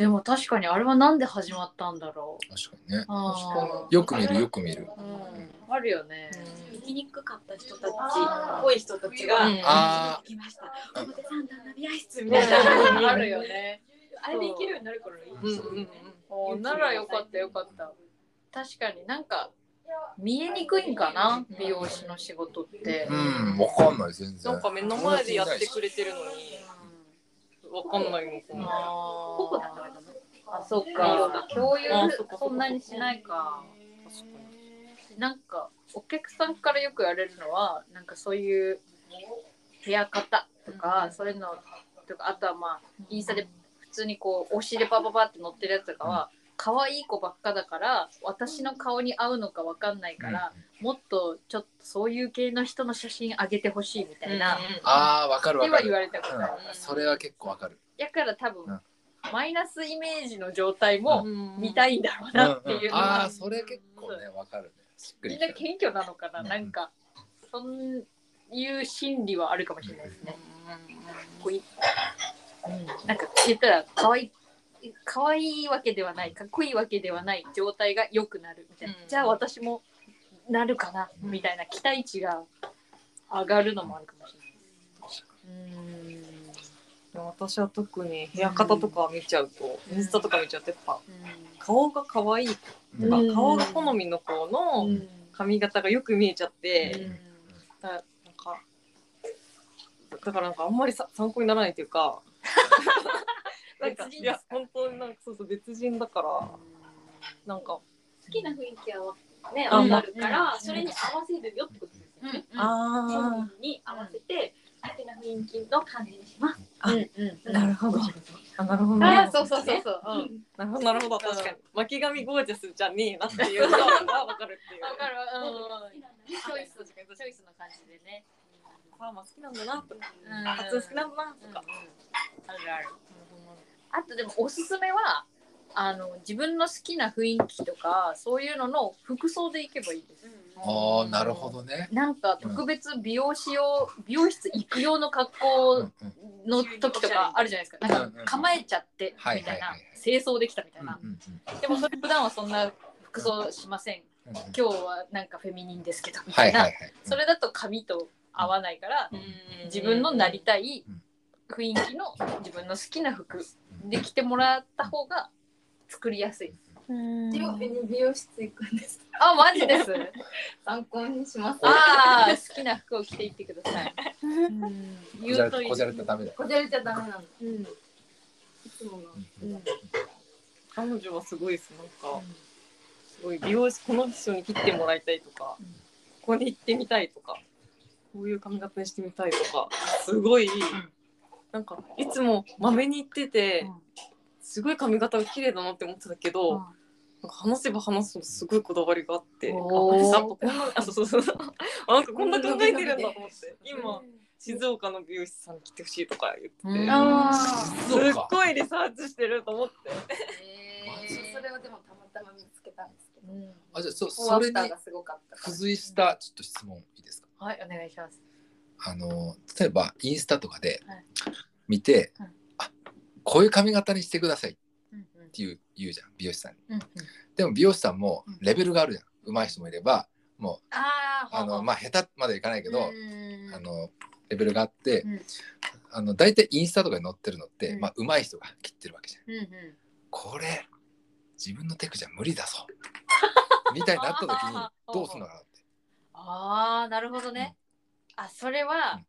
[0.00, 2.48] でも確かにあれはなんで始まったんだろう。
[2.48, 3.04] 確かにね。
[3.06, 4.88] あよく見るよく見る。
[4.96, 6.30] ーうん、あるよね、
[6.72, 9.60] 生きにくかった人たちあーっぽい人たちが、うん。
[9.62, 10.72] あ来ました。
[11.02, 13.82] 表参道の美容室みたいなあるよね
[14.22, 15.32] あれで生きるようになるからいい。
[15.32, 15.88] うんうんうん。
[16.30, 17.92] おならよかったよかった。
[18.52, 19.50] 確かになんか
[20.16, 23.58] 見えにくいんかな美容師の仕事って、うん。
[23.58, 24.50] わかんない全然。
[24.50, 26.69] なんか目の前でやってくれてるのに
[27.70, 28.64] わかんないのかな。
[28.64, 29.80] あここだか。
[29.80, 30.06] らだね
[30.46, 31.46] あそっか。
[31.52, 33.62] 共有あそんなにしないか
[35.16, 38.80] なんかお客さんからよく言われるのはなんかそういう
[39.84, 41.48] 部屋型とか、そういうの
[42.06, 43.46] とかあとはまあインスタで
[43.80, 46.30] 普通にこう推しでパパパって載ってるやつとかは、
[46.62, 57.78] 可愛い子ばっかだから私の顔に合うのかわかんないから、もっとちょっとそういう系の人の写真あげてほしいみたいな、あーわかるわか言われたことある、うんそれは結構わかる。
[57.96, 58.80] やから多分、うん。
[59.32, 64.70] マイナスイメージの状態も見たいいんだろうなっていうのあは、あそれ結構ねわかるね。
[64.98, 66.48] しっくりみんきたな謙虚なのかな、うん。
[66.48, 66.90] なんか
[67.50, 68.06] そう
[68.52, 70.36] いう心理はあるかもしれないですね。
[71.42, 71.62] こうい
[73.06, 74.30] なんか言ったら可愛い
[75.04, 79.08] 可愛いわけではないかっこいいわけではない状態が良くなるみたいな、うん。
[79.08, 79.82] じゃあ私も
[80.48, 82.42] なるかなみたいな期待値が
[83.30, 84.60] 上がるのもあるかもしれないです。
[87.14, 91.00] 私は特に部屋方とか見ちゃうと、インスタとか見ちゃうとやっぱう
[91.58, 93.34] 顔が可愛いとか、うん。
[93.34, 95.08] 顔が好みの子んのうん。
[95.32, 97.18] 髪型がよく見えちゃって、うん。
[97.80, 98.02] だなん
[98.36, 98.60] か
[100.24, 102.20] だからなんかあんまりさ参考にならないというか
[103.80, 106.48] なんかいや本当になんかそうそう別人だから
[107.46, 107.82] なんか好
[108.30, 109.14] きな雰囲気は
[109.54, 116.60] ねああるから、うんそれに合わせるよってことですよね、あ本人に合わせて好きな雰囲気の感じにします。
[116.80, 117.52] あうんうん。
[117.52, 118.00] なるほど。
[118.56, 119.06] あなるほど。
[119.30, 120.02] そうそうそうそう。
[120.06, 120.40] うん。
[120.56, 120.84] なるほど。
[120.84, 121.56] なるほど確かに。
[121.74, 123.84] 巻き髪ゴージャスじゃねえなっていうのが
[124.24, 124.84] 分かるっていう。
[124.84, 125.16] わかる。
[125.44, 128.24] うんチョイス、チョイスの感じでね。
[128.98, 129.94] パーマ好きなんだなと。
[129.94, 130.44] かうん。
[130.56, 131.62] カツ好きなんだなとか、
[132.46, 132.88] あるある。
[133.92, 135.24] あとでもおすすめは
[135.74, 140.26] あの自分の好きな雰囲気とかそういうのの服装でいけばいいです。
[140.56, 141.88] ああなるほどね。
[141.92, 145.92] なんか特別美容師用美容室行く用の格好うん
[146.44, 146.50] うん。
[146.50, 147.88] の時とかあるじゃないですか。
[147.88, 149.60] なんか構えちゃってみたいなはいはいはい。
[149.60, 150.98] はい清掃できたみたいな。
[151.02, 151.08] うん。
[151.08, 151.18] うん
[151.60, 152.72] でもそれ普段はそんな
[153.02, 154.02] 服装しません。
[154.26, 154.42] うんうん。
[154.46, 156.60] 今日はなんかフェミニンですけどみたいな。
[156.60, 156.92] はいはいはい。
[157.04, 159.10] それだと髪と合わないから、
[159.64, 161.02] 自分のなりたいうん。
[161.50, 163.44] 雰囲気の自分の好きな服
[163.84, 165.30] で着てもらった方が
[165.88, 166.52] 作りやすい。
[166.88, 169.92] うん土曜日に美容室行くんですあ、マジです。
[170.64, 173.94] 参考にしますああ、好きな服を着ていってください。
[173.94, 175.68] こじゃれ言うといい。
[175.68, 177.62] こじゃれたらダメだよこじゃれちゃダメなのうん。
[177.62, 177.66] い
[178.76, 179.04] つもの
[179.42, 179.62] うん。
[180.74, 182.22] 彼女はすごいですなんか
[183.08, 185.66] すごい美容師この人に切ってもらいたいとか、うん
[186.20, 187.40] ここに行ってみたいとか
[188.12, 189.68] こういう髪型にしてみたいとか
[190.04, 190.48] すごい、
[191.52, 193.82] なんかいつもまめに行ってて、うん。
[194.40, 196.62] すごい髪型が綺麗だなって思ってたけど、
[197.22, 199.96] 話せば話すとすごいこだわりがあってあおー。
[199.96, 201.36] やっぱこんなあそうそうそう。
[201.86, 203.56] あなんかこんな考えてるんだと思って。
[203.64, 204.02] 今
[204.38, 209.74] 静岡の美容師さんに来てほしいとか言ってて、うんあすっごいリサーチしてると思って。
[210.42, 213.32] えそれはでもたまたま見つけたんですけど。
[213.32, 213.54] ーうん。
[213.74, 214.54] あじゃあそそれに
[215.36, 217.28] 付随したちょっと質問いいですか？
[217.38, 218.18] はい、お願いします。
[218.84, 221.04] あの例えばインスタとかではい。
[221.68, 222.70] 見て、はいあ
[223.22, 224.60] こういう髪型にしてくださいって
[224.92, 226.58] うん言う言うじゃん美容師さんに。
[226.68, 226.82] うんうん。
[227.36, 228.38] でも美容師さんもうん。
[228.40, 229.04] レベルがあるじゃん。
[229.34, 233.90] 上手い人もいればもうあのまあ下手までいかないけど、うんあの
[234.30, 235.20] レベルがあって、うん。
[235.92, 237.80] あの大体インスタとかに載ってるのって、うん。
[237.80, 239.30] まあ上手い人が切ってるわけじゃん。
[239.30, 239.48] うんうん。
[240.08, 240.66] これ
[241.36, 242.66] 自分のテクじゃ無理だぞ。
[243.74, 244.52] みたいになった時に
[244.92, 245.64] どうするのかなって。
[246.14, 247.56] ああ、なるほどね。
[248.24, 249.00] あ、それは、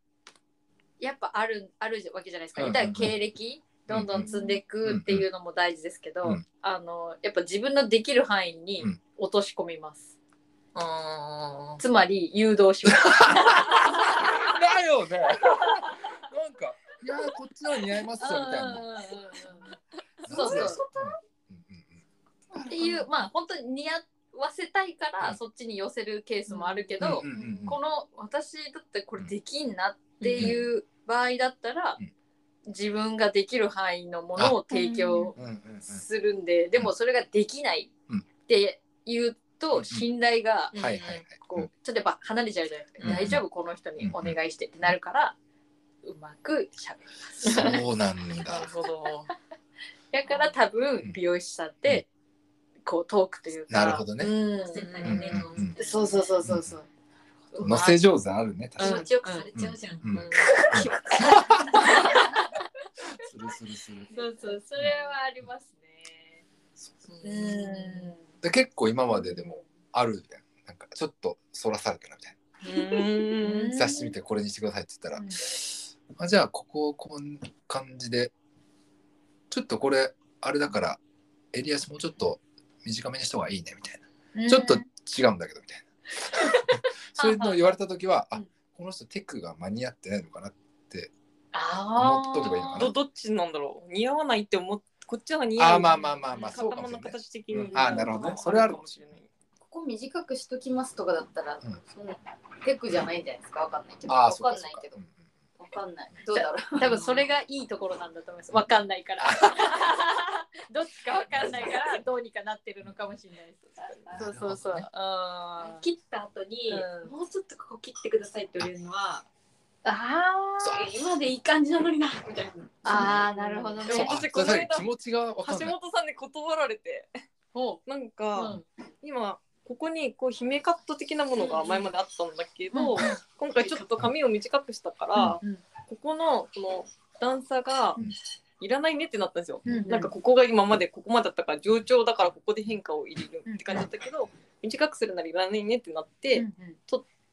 [0.98, 2.64] やっぱある、あるわけじゃないですか。
[2.64, 9.00] うんだから経歴、どんどん積んでいくっていうのも大事ですけど、うんあの、やっぱ自分のできる範囲にうん。
[9.18, 10.18] 落とし込みます。
[10.74, 13.08] あつまり、誘導します。
[14.60, 15.18] だよね。
[15.18, 15.28] な
[16.48, 19.02] んかいやこっちの方が似合いますよみたいな。
[20.28, 20.88] そうそう。
[21.50, 21.54] う。
[21.54, 21.74] んうん
[22.56, 23.98] うんっていうまあ本当に似合
[24.34, 25.36] わせたいから、うん。
[25.36, 27.22] そっちに寄せるケースもあるけど、
[27.66, 32.12] この私だってこれできんなっていう場合だったら、うん
[32.66, 35.34] 自分ができる範囲のものを提供
[35.80, 40.72] するんで、でもそれができないって言うと信頼が。
[41.48, 45.36] こうちょっとやっぱ離れちゃうじゃないですか、うん大丈夫この人にお願いしてってなるから、
[46.04, 47.52] うまくしゃべります。
[47.52, 48.68] そうなん なだる。
[48.68, 49.26] ほど。
[50.12, 52.06] だから多分美容師さんって
[52.84, 54.28] こうトークというかなるほどねう
[54.70, 56.82] ん絶対うんにねうんうんそうそうそうそうそう。
[57.68, 59.00] 乗せ上手あるね、確気かに。
[59.00, 60.00] 持ちよくされちゃうじゃん。
[60.02, 60.30] うんうん
[63.30, 64.06] するするする。
[64.16, 65.74] そうそうそれはあります
[67.24, 67.24] ね。
[67.24, 67.28] う
[68.38, 68.40] ん。
[68.40, 70.42] で結構今まででもあるやん。
[70.66, 72.36] なんかちょっとそらされたなみたい
[73.64, 73.76] うんな。
[73.76, 75.26] 雑誌見てこれにしてくださいって言ったら、
[76.18, 78.32] あじゃあこここんな感じで、
[79.50, 80.98] ちょっとこれあれだから
[81.52, 82.40] 襟足もうちょっと
[82.84, 84.00] 短めにした方がいいねみたい
[84.34, 84.48] な。
[84.48, 85.84] ちょっと違うんだけどみたいな。
[87.14, 88.48] そういうのを言われた時は、あうん。
[88.74, 90.54] この人テクが間に合ってないのかなっ
[90.88, 91.12] て
[91.52, 92.78] あ思っとけばいいのかな。
[92.80, 93.92] どどっちなんだろう？
[93.92, 95.72] 似合わないって思っこっちの方が似合う。
[95.74, 97.12] あーまあまあまあまあそうかもしれない。
[97.12, 98.36] 形的に、あーなるほどね。
[98.36, 98.74] それある。
[98.74, 99.22] かもしれない。
[99.60, 101.82] ここ短くしときますとかだったら、うん。
[101.86, 102.18] その
[102.64, 103.60] テクじゃないんじゃないですか？
[103.60, 104.14] わかんないけど。
[104.14, 104.96] ああ、わそうかんないけど。
[104.96, 105.00] う。
[105.00, 105.02] ん。
[105.02, 105.08] わ
[105.72, 106.10] かんない。
[106.26, 106.80] どうだろう。
[106.80, 108.52] 多分それがいいところなんだと思います。
[108.54, 109.24] わかんないから。
[110.70, 114.24] どっちかわかんないからどうにかなってるのかもしれないです。
[114.24, 114.74] そうそうそう。
[114.74, 119.24] なるあー切った後に、うんもうちょっとここ切ってくださいって言われるのは、
[119.84, 120.58] あ
[120.94, 122.52] 今でいい感じなのになみたいな。
[122.84, 125.66] あーなるほどねでもあ私この間気持ちがわかん橋。
[125.66, 127.08] 本さんに断られて
[127.52, 128.10] ほなんう。
[128.12, 128.60] か、
[129.02, 129.38] 今
[129.72, 132.96] ここにこう姫カット的なものが前まであったんだけど、
[133.38, 135.56] 今回ちょっと髪を短くしたから、うん
[135.88, 136.84] ここのこの
[137.20, 138.10] 段差がうん。
[138.64, 139.60] いらないねってなったんですよ。
[139.64, 144.28] うんなんかここが今までここまでだったから上調だからここで変化を入れるって感じだったけど、
[144.62, 146.54] 短くするならいらないねってなって、うん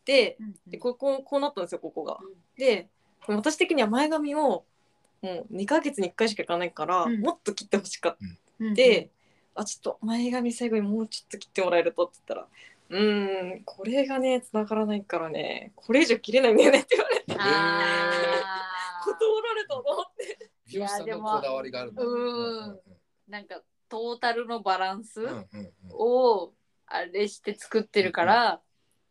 [0.06, 2.18] でうんでこここうなったんですよここが。
[2.20, 2.34] うん。
[2.58, 2.88] で
[3.28, 4.64] 私的には前髪を
[5.22, 7.22] もう2ヶ月に1回しかいかないから、うん。
[7.22, 8.18] もっと切ってほしかっ
[8.60, 8.74] うん。
[8.74, 9.12] て、
[9.60, 12.48] あちょっと前髪最後にもうちょっと切ってもらえるとって言ったら
[12.90, 15.72] うーんこれがね繋がらないからね。
[15.76, 17.36] これ以上切れないんだよねって言われて。
[17.38, 19.84] あ断られたのっ
[20.18, 20.50] て。
[20.68, 22.04] 美容師さんのこだわりがあるんだ。
[22.04, 22.80] ううん
[23.28, 25.24] なんかトータルのバランス
[25.92, 26.54] を
[26.88, 28.62] あれして作ってるから、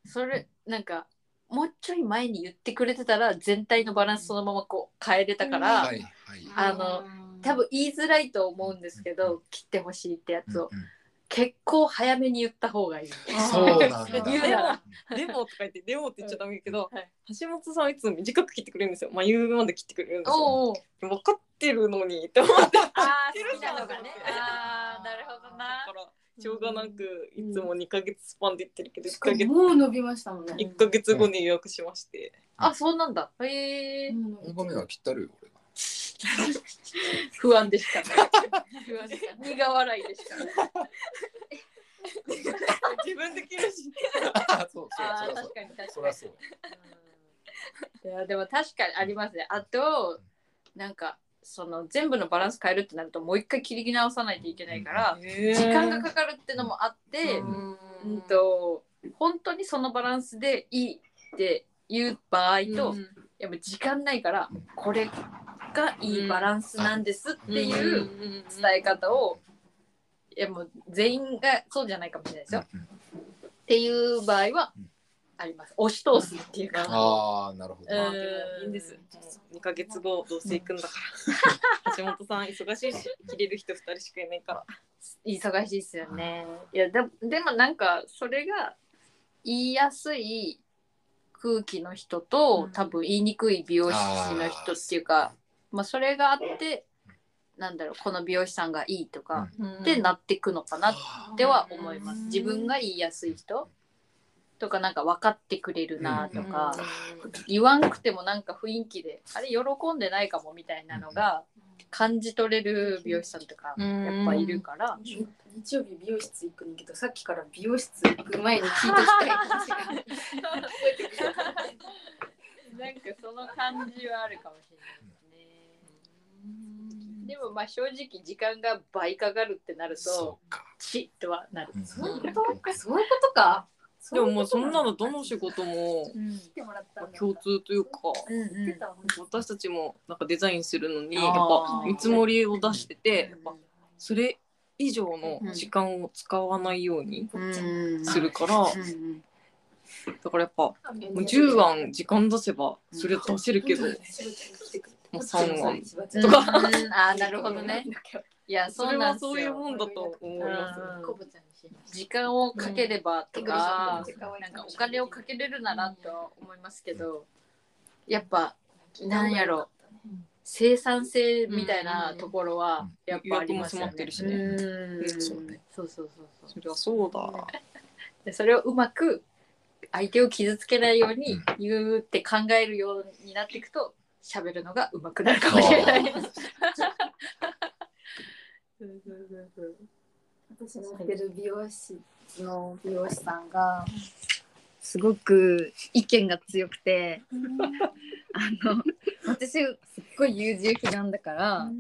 [0.05, 1.07] それなんか
[1.49, 6.41] もうちょい前に言ってくれてたら全体のバランスそのままこう変えれたから、はいはい。
[6.57, 7.05] あの
[7.43, 10.85] 多分言いづらいと思うんですけど、切ってほしいってやつを、うんうん
[11.31, 13.09] 結構早めに言った方がいい。
[13.53, 14.07] そうなんだ。
[14.25, 14.83] 言うなら
[15.15, 24.11] でもとか言ってでもって言っちゃダメだけど、はい橋本さんはいつも短く切ってくれるんですよ眉まで切ってくれるんですよおうおう分かってるのにって思って あ知ってるじゃん好きなのがね。
[24.27, 25.93] あーなるほどなだ。
[25.93, 30.55] からしょうがなくいつも2ヶ月スパンで言ってるけど1しかもヶ月もう伸びましたもんね。
[30.57, 33.31] 1ヶ月後に予約しまして、あそうなんだ。
[33.43, 34.13] へえ。
[34.13, 35.58] もう伸びてごめんは切ったるよ俺が。
[37.39, 38.03] 不安でした。
[38.03, 39.35] 不安でした。
[39.37, 40.37] 苦笑いでした。
[43.05, 43.93] 自分で切るし
[44.73, 46.11] そうそう確かに確か
[48.03, 48.11] に。
[48.11, 49.47] いやでも確かにありますね。
[49.49, 50.21] あと
[50.75, 61.01] なんかその全部のバランス変えるってなるともう一回切り直さないといけないから、時間がかかるってのもあって、うん、と本当にそのバランスでいいっ
[61.37, 62.75] ていう場合と、い
[63.39, 65.11] やもう時間ないからこれ
[65.73, 68.45] がいいバランスなんですっていう伝
[68.79, 69.39] え方を、
[70.37, 72.65] いやもう全員がそうじゃないかもしれないですよ。
[72.75, 74.91] うんっていう場合はうん
[75.41, 75.73] あります。
[75.77, 76.85] 押し通すっていうか。
[76.89, 77.95] ああなるほど。
[78.63, 78.99] いいんです。
[79.55, 80.89] 2ヶ月後どうせ行くんだか
[81.87, 81.95] ら。
[81.97, 84.65] 橋本さん忙しいし切れる人2人しかいないから。
[85.25, 86.45] 忙しいですよね。
[86.73, 88.75] いやでもでもなんかそれが
[89.45, 90.61] 言いやすい
[91.35, 93.97] 空気の人と、うん多分言いにくい美容師
[94.35, 95.37] の人っていうか
[95.71, 96.85] まあそれがあって
[97.59, 99.49] なんだろうこの美容師さんがいいとか、
[99.83, 100.95] ってなっていくのかなっ
[101.37, 102.23] ては思います。
[102.27, 103.69] 自分が言いやすい人
[104.61, 106.73] とかなんか分かってくれるなとか、
[107.49, 109.57] 言わんくてもなんか雰囲気であれ喜
[109.95, 111.43] んでないかもみたいなのが
[111.91, 114.99] 感じ取れる美容師さんとかやっぱいるから。
[115.55, 119.77] 日曜日美容室行くんだけどさっきから美容室行く前に聞いときたい話が。
[122.79, 124.87] なんかその感じはあるかもしれない
[127.27, 130.65] でもまあ正直時間が倍かかるってなるとそうか。
[130.79, 131.73] チッとはなる。
[131.77, 131.85] うん。
[131.85, 133.67] そういうことか、そういうことか。
[134.13, 136.39] でももうそんなのどの仕事もうん。
[136.39, 137.91] 来てもらったんだ共通というか。
[139.19, 143.55] 私たちもなんかデザインするのにやっあーぱ見積もりを出しててやっぱ
[143.99, 144.39] それ
[144.79, 148.05] 以上の時間を使わないようにうん。
[148.07, 149.23] するから、うん
[150.23, 150.75] だからやっぱも
[151.15, 153.87] う10案時間出せばそれ出せるけど、
[155.13, 155.83] もう3案
[156.15, 156.23] うん。
[156.23, 156.39] とか。
[156.39, 157.85] うんあー なるほどね。
[158.47, 160.81] いやそれはそういうもんだと思います。
[160.81, 161.89] うん。
[161.93, 164.41] 時間をかければとか、うん。
[164.41, 167.27] なんかお金をかけれるならとは思いますけど、
[168.07, 168.57] やっぱ
[169.01, 169.69] なんやろ
[170.45, 173.93] 生産性みたいなところはやっぱありますよね。
[175.19, 175.61] そうね。
[175.71, 176.51] そうそうそうそう。
[176.51, 177.47] そりゃそうだ。
[178.25, 179.23] でそれをうまく
[179.93, 183.95] 相手を傷つけないように言うって考えるようになっていくと
[184.29, 186.19] 喋るのがうまくなるかもしれないです。
[190.51, 191.99] 私のやってる美容師
[192.41, 193.87] の美容師さんが
[194.81, 197.23] すごく意見が強くて
[198.35, 198.83] あの
[199.27, 201.73] 私すっごい優柔不断だから、あの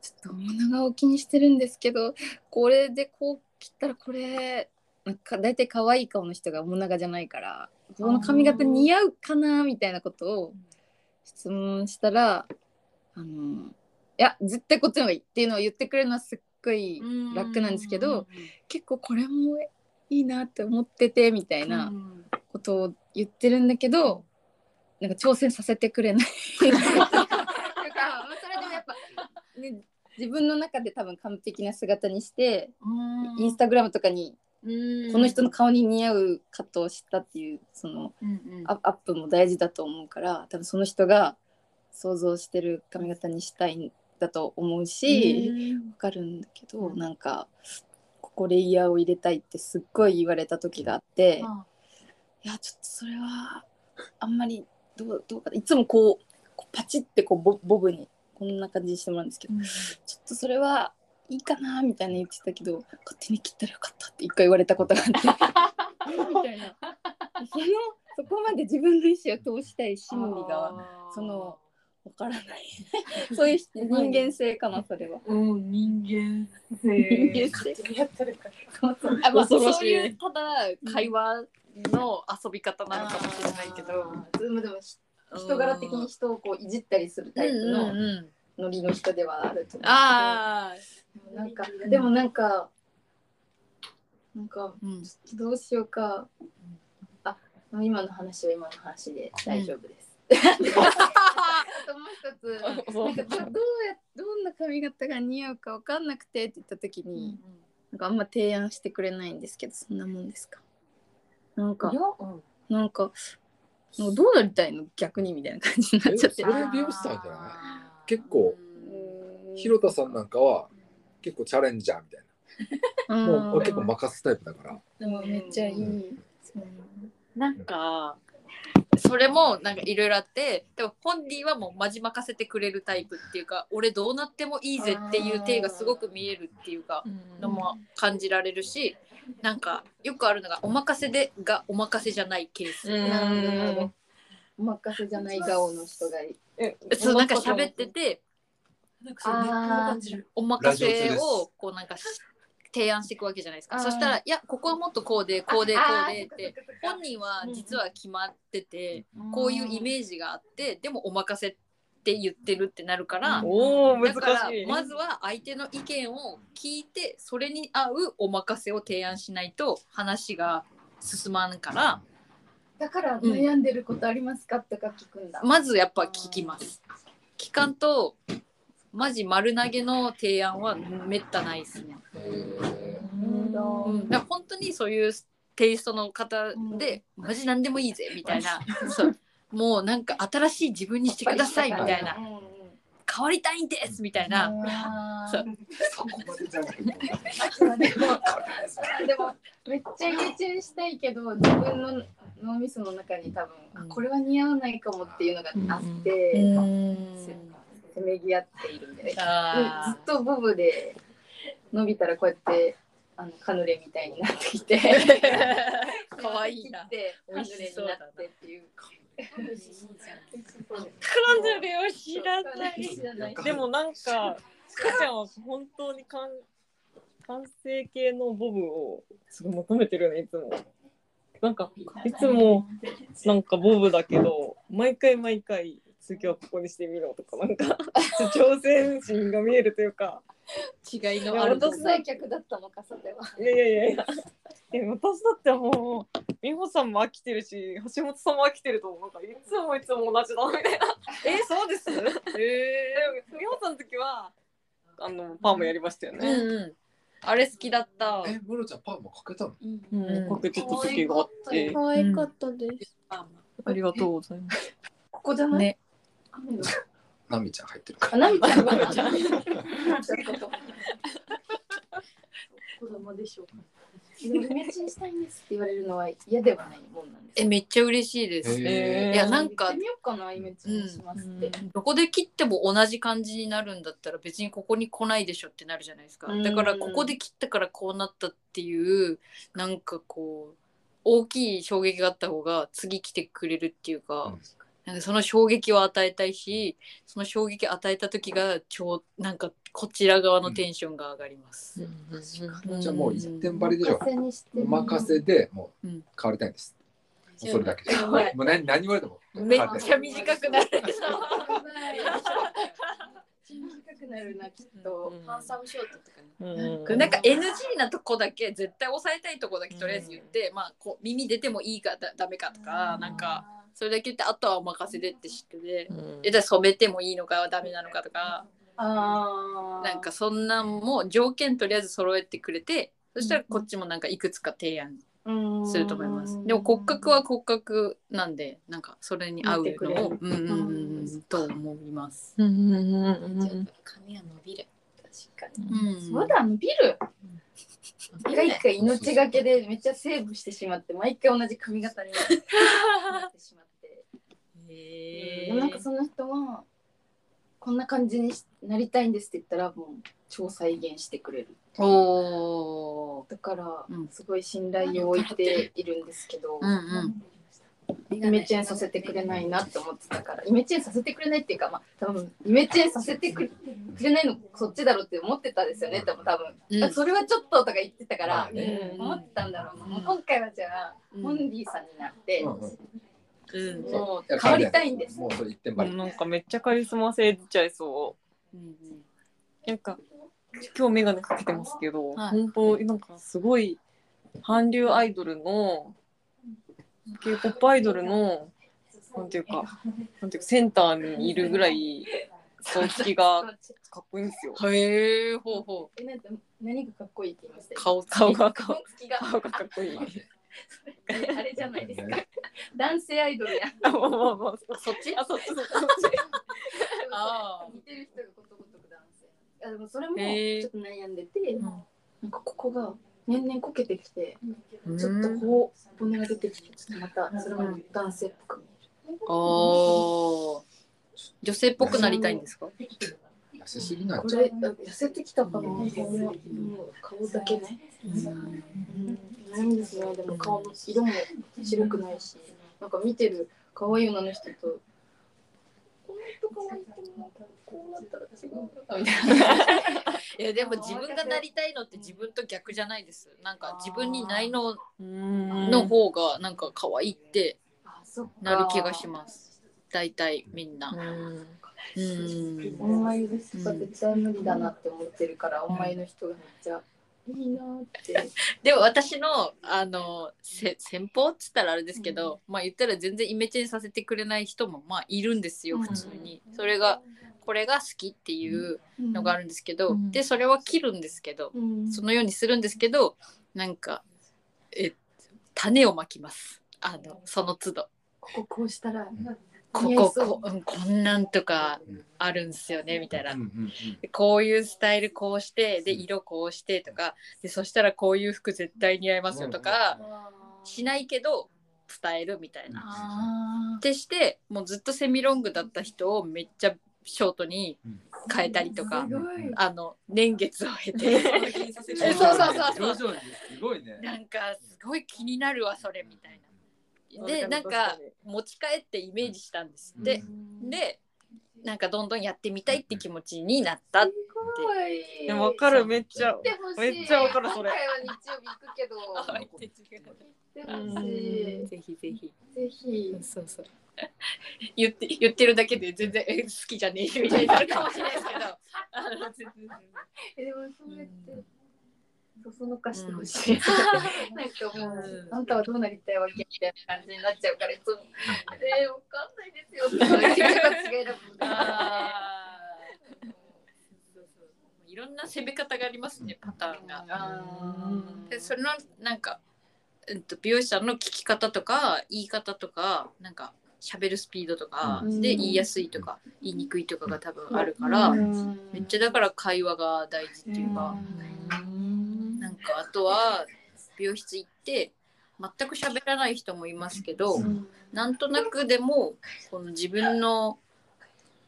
[0.00, 2.14] ちょっと面長気にしてるんですけど
[2.48, 4.68] これでこう切ったらこれ
[5.04, 7.68] なんか大体可愛い顔の人が面長じゃないから
[7.98, 10.52] この髪型似合うかなみたいなことを
[11.26, 12.46] 質問したら
[13.14, 13.66] あの
[14.18, 17.02] いや絶対こっちの方がいいっていうのを言ってくれるのはすっごい
[17.34, 18.26] 楽なんですけど
[18.68, 19.58] 結構これも
[20.08, 21.92] いいなって思っててみたいな
[22.52, 24.24] ことを言ってるんだけど
[25.00, 26.26] なんか挑戦させてくれない。
[26.70, 27.46] なんかまあ
[28.40, 28.94] それでもやっぱ、
[29.60, 29.82] ね、
[30.16, 32.70] 自分の中で多分完璧な姿にして
[33.38, 34.34] インスタグラムとかに
[35.12, 38.12] この人の顔に似合うカットをしたっていうその
[38.66, 41.36] アアップも大事だと思うから多分その人が
[41.92, 45.52] 想像してる髪型にしたいんだと思うし
[45.92, 47.46] わかるんだけど、なんか
[48.20, 51.42] ここレイヤーを入れたいってすっごい言われた時があって、
[52.42, 53.64] いやちょっとそれは
[54.18, 55.56] あんまりどうどうかな。
[55.56, 60.92] いつもこうパチってこうボボブにこんな感じにしてもらうんですけど、ちょっとそれは
[61.28, 65.12] いいかなみたいな言ってたけど勝手に切ったらよかったって一回言われたことがあって。
[66.28, 66.76] みたいな。
[67.52, 67.64] その
[68.16, 70.72] そこまで自分の意思を通したい心理が
[71.14, 71.58] その
[72.04, 72.42] わからない。
[73.34, 75.20] そういう人間性かなそれは。
[75.26, 76.48] うん、人間
[76.82, 77.74] 人間性。
[77.74, 77.82] そ
[78.90, 80.42] うそうあまあ、そういうただ
[80.92, 81.44] 会話
[81.92, 83.88] の遊び方なのかもしれないけど、
[84.38, 84.98] でもでもひ
[85.34, 87.92] 人柄的に人をこういじったりするタイプの
[88.58, 89.82] ノリの人ではあると思うけど。
[89.88, 90.74] ああ、
[91.34, 92.70] なんかでもなんか
[94.34, 95.02] なんかうん、
[95.34, 96.28] どうしようか。
[97.24, 97.36] あ
[97.82, 100.16] 今の話は今の話で大丈夫です。
[100.30, 100.56] あ
[101.86, 107.38] ともう一つなんかどうやどんな髪型が似合うかわかんなくてって言った時に、
[107.92, 110.60] なんかあんま提案してくれないんですけどそんなもんですか？
[111.54, 113.12] なんかうん、なんか
[113.98, 116.42] なんかどうなりたいの逆にみたいな感じになっちゃって。
[116.42, 117.48] えそれ美容師さんじゃな
[118.04, 118.06] い？
[118.06, 118.54] 結構
[119.54, 120.68] 広田さんなんかは
[121.22, 122.26] 結構チャレンジャーみたいな。
[123.50, 124.80] もう結構任すタイプだから。
[124.98, 126.22] でもめっちゃいい、うん。
[127.36, 128.16] なんか
[128.98, 137.04] それもなんかいろいろあってでも本人はもうまじ任せてくれるタイプっていうか俺どうなってもいいぜっていう手がすごく見えるっていうか
[137.40, 138.96] のも感じられるし
[139.42, 143.92] なんかよくあるのがお任せでがお任せじゃないケース、なるほど
[144.58, 146.36] お任せじゃない顔の人がいい
[146.96, 148.20] そうなんか喋ってて
[149.06, 150.30] なんかそうネットも感じる。
[150.34, 152.02] お任せをこうなんかし
[152.74, 153.78] 提案していくわけじゃないですか。
[153.78, 155.80] そしたらいやここはもっとこうでこうでこ
[156.10, 156.54] うでって。
[156.82, 161.56] 本人は実は決まっててこういうイメージがあってでもお任せっ
[162.04, 164.66] て言ってるってなるからおお難だからしい。
[164.66, 170.64] まずは相手の意見を聞いてそれに合うお任せを提案しないと話が
[171.00, 172.00] 進まんから。
[172.78, 174.60] だから悩んでることありますか？
[174.60, 176.82] とか聞くんだ、まずやっぱ聞きます。
[177.38, 178.16] 聞かんと
[178.92, 181.96] マジ丸投げの提案はめったないですね。
[182.14, 185.12] うん、だから本当にそういう
[185.54, 188.60] テイストの方で、マジ何でもいいぜみたいな。
[188.88, 189.18] そう。
[189.52, 192.16] もうなんか新しい自分にしてくださいみたいな。
[192.18, 192.56] うんうん
[193.08, 194.50] 変わりたいんですみたいな。
[195.30, 195.44] そう。
[195.92, 196.76] そこまでじゃない。
[197.78, 198.18] でも
[199.06, 199.34] でも
[199.68, 202.02] めっちゃ優中したいけど自分の
[202.42, 206.32] 脳みその中に多分、あこれは似合わないかもっていうのがあって、
[207.96, 210.94] せめぎ合っているんで、ずあっとボブで
[211.72, 212.76] 伸びたらこうやって
[213.16, 214.78] あのカヌレみたいになってきて。
[214.78, 216.80] ーかわいいな。
[216.80, 218.64] 切ってカヌレになってっていう。
[218.76, 219.46] カン
[221.42, 223.34] ヌレを知らない。
[223.42, 224.38] でもなんか、か
[224.98, 226.28] ちゃんは本当に完
[227.26, 230.50] 完成形のボブをすごい求めてるね、いつも。
[231.40, 231.70] なんか、
[232.04, 232.66] いつも
[233.24, 237.76] なんかボブだけど、毎回毎回次はここにしてみろとか、なんか、
[238.32, 240.22] 挑戦心が見えるというか、
[240.92, 243.18] 違いのある私国際客だったのかさては。
[243.38, 244.06] いやいやいやいや
[244.72, 249.00] え私だってもう美穂さんも飽きてるし橋本さんも飽きてると思う。
[249.00, 250.86] なんかいつもいつも同じだみたいな。
[251.24, 251.90] えそうです？
[252.38, 252.94] え
[253.32, 254.32] 美穂さんの時は
[254.98, 256.76] あのパーマやりましたようんね、うん。
[257.22, 258.22] あれ好きだった。
[258.28, 259.56] え、ムロちゃんパーマかけたの？
[259.60, 259.66] う
[260.26, 260.28] ん。
[260.28, 261.72] かけてた時があって。
[261.72, 262.52] 可愛かった。
[262.52, 262.96] です。
[263.10, 263.26] あ
[263.72, 264.76] りがとうございます。
[265.10, 265.76] ここじゃない。
[266.38, 266.58] ね
[267.28, 268.28] ナミちゃん入ってるかあ、ら。
[268.28, 269.42] なみちゃんが。
[272.78, 273.52] 子供でしょうか。
[274.22, 278.64] でもイメチェンしたいんですって言われるのは嫌ではないもんなんですえめっちゃ嬉しいです、い
[279.14, 281.50] やなんか行ってみようかなイメチェンしますって。
[281.74, 289.18] どこで切っても同じ感じになるんだったら別にここに来ないでしょってなるじゃないですかうんだからここで切ったからこうなったっていう
[289.54, 290.56] なんかこう
[291.04, 294.40] 大きい衝撃があった方が次来てくれるっていうか,、うん
[294.86, 301.82] なんかその衝撃を与えたいしその衝撃与えた時が超なんかこちら側のテンションが上がります。
[301.82, 303.98] うんじゃあもう一点張りでしょ
[304.56, 304.64] お。
[304.64, 306.04] 任せでもううん。
[306.20, 306.74] 変わりたいんです。
[307.36, 308.06] それだけです。
[308.06, 309.18] もう何何言われても。
[309.34, 310.68] めっちゃ短くなる。
[310.70, 310.82] 短
[313.98, 315.12] くなるなきっと。
[315.26, 323.44] ハンサムショートとかなんか NG なとこだけ絶対抑えたいとこだけとりあえず言って、まあこう耳出てもいいかだダメかとか、なんか
[323.76, 328.46] それだけ言ってあとはお任せでって知ってて、うんえじゃあ染めてもいいのかダメなのかとか、
[328.76, 329.86] ああ。
[329.86, 334.96] なんかそんなんも条件とりあえず揃えてくれてそしたらこっちもなんかいくつか提案
[335.66, 336.42] すると思います。
[336.46, 342.34] でも骨格は骨格なんでなんかそれに合うのをうんうんうんうんと思います。
[342.38, 344.64] うんうんうんうん髪は伸びる。
[345.36, 345.68] 確かに。
[345.68, 346.98] うんそうだ、伸びる。
[348.18, 353.65] 一回一回命がけでめっちゃセーブしてしまって、毎回同じ髪型になってしまっ
[354.76, 355.46] て。
[355.46, 356.64] でもなんかその人は、
[357.58, 359.86] こんな感じになりたいんですって言ったら、もう
[360.28, 361.48] 超再現してくれる。
[361.78, 363.30] おー。
[363.30, 367.22] だからうん、すごい信頼を置いているんですけど、うんうん。
[368.10, 373.50] イメチェンさせてくれないなって思ってたから、イメチェンさせてくれないっていうか、まあ、多分イメチェンさせてく
[374.00, 376.54] れないのそっちだろうって思ってたですよね、多分多分。
[376.70, 376.92] うん。
[376.92, 378.94] それはちょっととか言ってたから、まあね。
[378.98, 379.84] 思ったんだろうな。
[379.84, 379.90] うん。
[379.90, 381.22] もう今回はじゃあ、うん。
[381.22, 382.44] モンディさんになって、
[383.58, 385.18] うんもう変わりたいんです。
[385.18, 385.94] もうそれ一点張り。
[385.96, 388.16] なんかめっちゃカリスマ性出ちゃいそ
[388.52, 388.76] ううん
[389.66, 389.98] なんか
[390.76, 393.78] 今日メガネかけてますけど、はい本当なんかすごい
[394.42, 395.94] 韓流アイドルの
[397.22, 398.48] K-POP アイドルの
[399.16, 399.62] なんていうか
[400.20, 402.04] なんていうかセンターにいるぐらい
[402.64, 403.42] 顔つきが
[403.90, 404.54] かっこいいんですよ。
[404.70, 406.28] へえほうほえなんて
[406.60, 407.74] 何がかっこいいって言いました？
[407.74, 409.98] う顔顔が顔顔つきが顔がかっこいい。
[411.08, 412.16] まあれじゃないですか。
[412.76, 413.62] 男性アイドルや。
[413.82, 415.14] あまあまあまあそっち？
[415.16, 415.54] あそっちそ。
[417.12, 419.26] あ似てる人がことごとく男性。
[419.66, 421.60] あでもそれもちょっと悩んでて、ん。
[421.60, 421.68] な
[422.28, 422.94] んかここが
[423.26, 428.66] 年々こけてきて、ーちょっとこう骨が出てきて、ちょっとまたそれも男性っぽく見
[429.28, 430.62] あー。
[431.42, 432.68] 女性っぽくなりたいんですか？
[433.66, 435.68] 痩せすぎなんじゃない痩せてきたかな。
[435.68, 435.88] もう
[437.02, 437.78] 顔だけね。
[438.04, 439.18] うん
[439.50, 440.14] ないんですね。
[440.14, 441.12] でも顔の色も
[441.64, 442.36] 白くないし、
[442.80, 444.78] なんか見てる可愛い女の人と。
[446.06, 450.20] この人可愛いけど、こうなったら違うなみたいな。
[450.38, 457.58] いやでも自分がなりたいのって自分と逆じゃないですなんか自分にないのの方がなんか可愛いって。
[458.40, 459.55] なる気がします
[459.92, 460.90] 大体みんな。
[460.90, 461.46] うん。
[461.96, 462.76] うん。
[462.78, 466.80] お前ですとか絶対無理だなって思ってるから、お前の人がめっちゃ
[467.28, 468.30] いいなって。
[468.62, 475.82] でも私のあのせ先方っつったらあれですけど、まあ言ったら全然イメチェンさせてくれない人もまあいるんですようん。
[475.82, 477.00] 普通に、それが
[477.40, 480.10] これが好きっていうのがあるんですけど、うん。
[480.10, 481.92] でそれは切るんですけど、うん。
[481.92, 483.16] そのようにするんですけど
[483.54, 484.02] なんか
[484.72, 484.94] え
[485.54, 486.62] 種をまきます。
[486.80, 487.88] あのその都度。
[488.20, 489.08] こここうしたら、
[489.76, 491.80] こここ,、うん、こんなんとか
[492.18, 493.32] あるんすよねみたいな。
[493.32, 494.00] うんうんうん。
[494.00, 499.98] でこういうスタイルこうしてで色こうしてとかでそしたらこういう服絶対似合いますよとか
[500.64, 501.48] しないけど
[502.02, 502.82] 伝えるみたいな。
[502.84, 506.74] あってしてもうずっとセミロングだった人をめっちゃ
[507.04, 507.78] ショートに
[508.34, 509.06] 変えたりとか。
[509.56, 511.20] あの年月を経て。
[511.96, 512.94] そう々そうそうそう。
[512.94, 513.20] に徐々に
[513.54, 513.98] すごいね。
[514.02, 516.45] なんかすごい気になるわそれみたいな。
[517.18, 520.22] うんでなん確か持ち帰ってイメージしたんですって。
[520.62, 521.00] で
[521.64, 524.12] なんかどんどんやってみたいって気持ちになったって。
[524.12, 525.24] すごい。
[525.24, 526.36] いやわかるめっちゃ
[526.78, 530.14] めっちゃわかるそれ今回は日曜日行くけど。
[531.66, 532.32] ぜひぜひ。
[532.54, 533.16] ぜひ。
[533.22, 533.66] そうそう。
[534.76, 538.40] 言って言ってるだけで全然え好きじゃねえみたいになるかもしれないですけど
[540.36, 541.44] でもそうやって
[542.46, 543.58] そそのかしてほしい、
[544.34, 544.50] なん。
[544.50, 545.34] かもう、うん。
[545.34, 547.96] あんたはどうなりたいわけみたいな感じになっちゃうからいつも
[548.62, 553.26] 「えー、わかんないですよ」ってそういう人たちが選ぶあー
[554.14, 554.28] そう。
[554.38, 554.48] そう
[554.86, 557.04] いろんな攻め方がありますねパターンが。
[558.30, 558.70] でそれの
[559.00, 559.40] なんか、
[560.06, 565.20] うん、と美容師さんの聞き方とか言い方とかなんか喋るスピードとかうん。
[565.20, 570.96] で言いやすいとか言いにくいとかが多分あるから、めっちゃだから会話が大事っていうか、
[571.48, 571.85] なん
[572.66, 573.46] かあとは
[573.98, 574.92] 美容室行って
[575.40, 577.38] 全く喋らない人もいますけど、
[577.92, 579.14] なんとなくでも
[579.50, 580.58] この自分の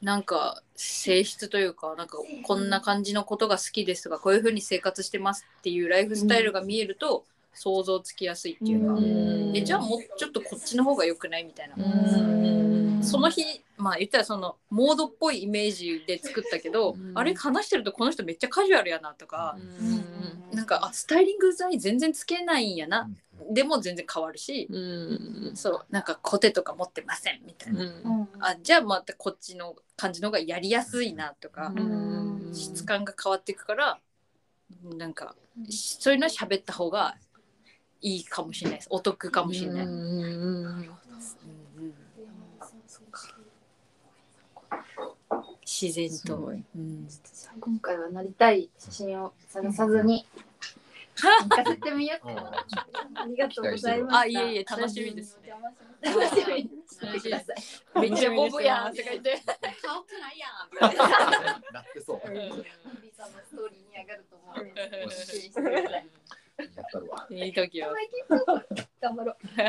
[0.00, 7.24] なんか性質というかなんかこんな感じのことが好きですとかこういうふうに生活してますっていうライフスタイルが見えると
[7.58, 9.00] 想像つきやすいっていうか、
[9.58, 13.42] えじゃあもうちょっとこっちの方が良くないみたいな、その日
[13.76, 19.56] まあ言ったらそのモードっぽいイメージで作ったけど、あれ話してるとこの人めっちゃカジュアルやなとか、
[20.52, 23.10] なんかあスタイリング剤全然つけないんやな、
[23.50, 24.68] でも全然変わるし、
[25.54, 27.92] そうなんかコテとか持ってませんみたいな、
[28.38, 31.72] あじゃあまたこっちの感じの方がやりやすいなとか、
[32.52, 33.98] 質感が変わっていくから
[34.96, 35.34] なんか
[35.70, 37.16] そういうの喋った方が
[38.00, 38.88] いいかもしれないです。
[38.90, 39.86] お得かもしれない。
[45.64, 47.08] 自然と、うん、
[47.60, 50.26] 今回はなりたい写真を探さずに
[51.14, 52.66] 行かせてみようかな
[53.14, 55.52] ありがとうございましたあいえいえ楽しみですね
[56.00, 59.42] 楽しみにしてくださいめっちゃボブやんとか言って
[59.82, 60.46] 顔ってないや
[60.88, 61.74] ん。
[61.74, 62.20] なってそう。
[62.30, 66.06] リさんのストーリーに上がると思うので楽しみにしてください
[66.58, 67.26] やったるわ。
[67.30, 67.94] いい時は
[69.00, 69.62] 頑張ろうで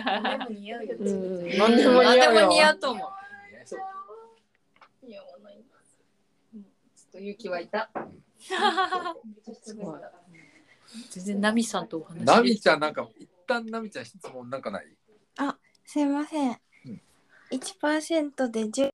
[0.45, 0.95] も似合うよ。
[0.99, 3.09] 何でも似合うよ何でも似合うと思う
[5.07, 7.89] 似合わないちょっと勇気湧いた
[11.11, 14.85] 全然ナミさんとお話ナミちゃんなんか一旦ナミちゃん質問なんかない？
[15.85, 17.01] すいませんうん。
[17.51, 18.89] 1%で10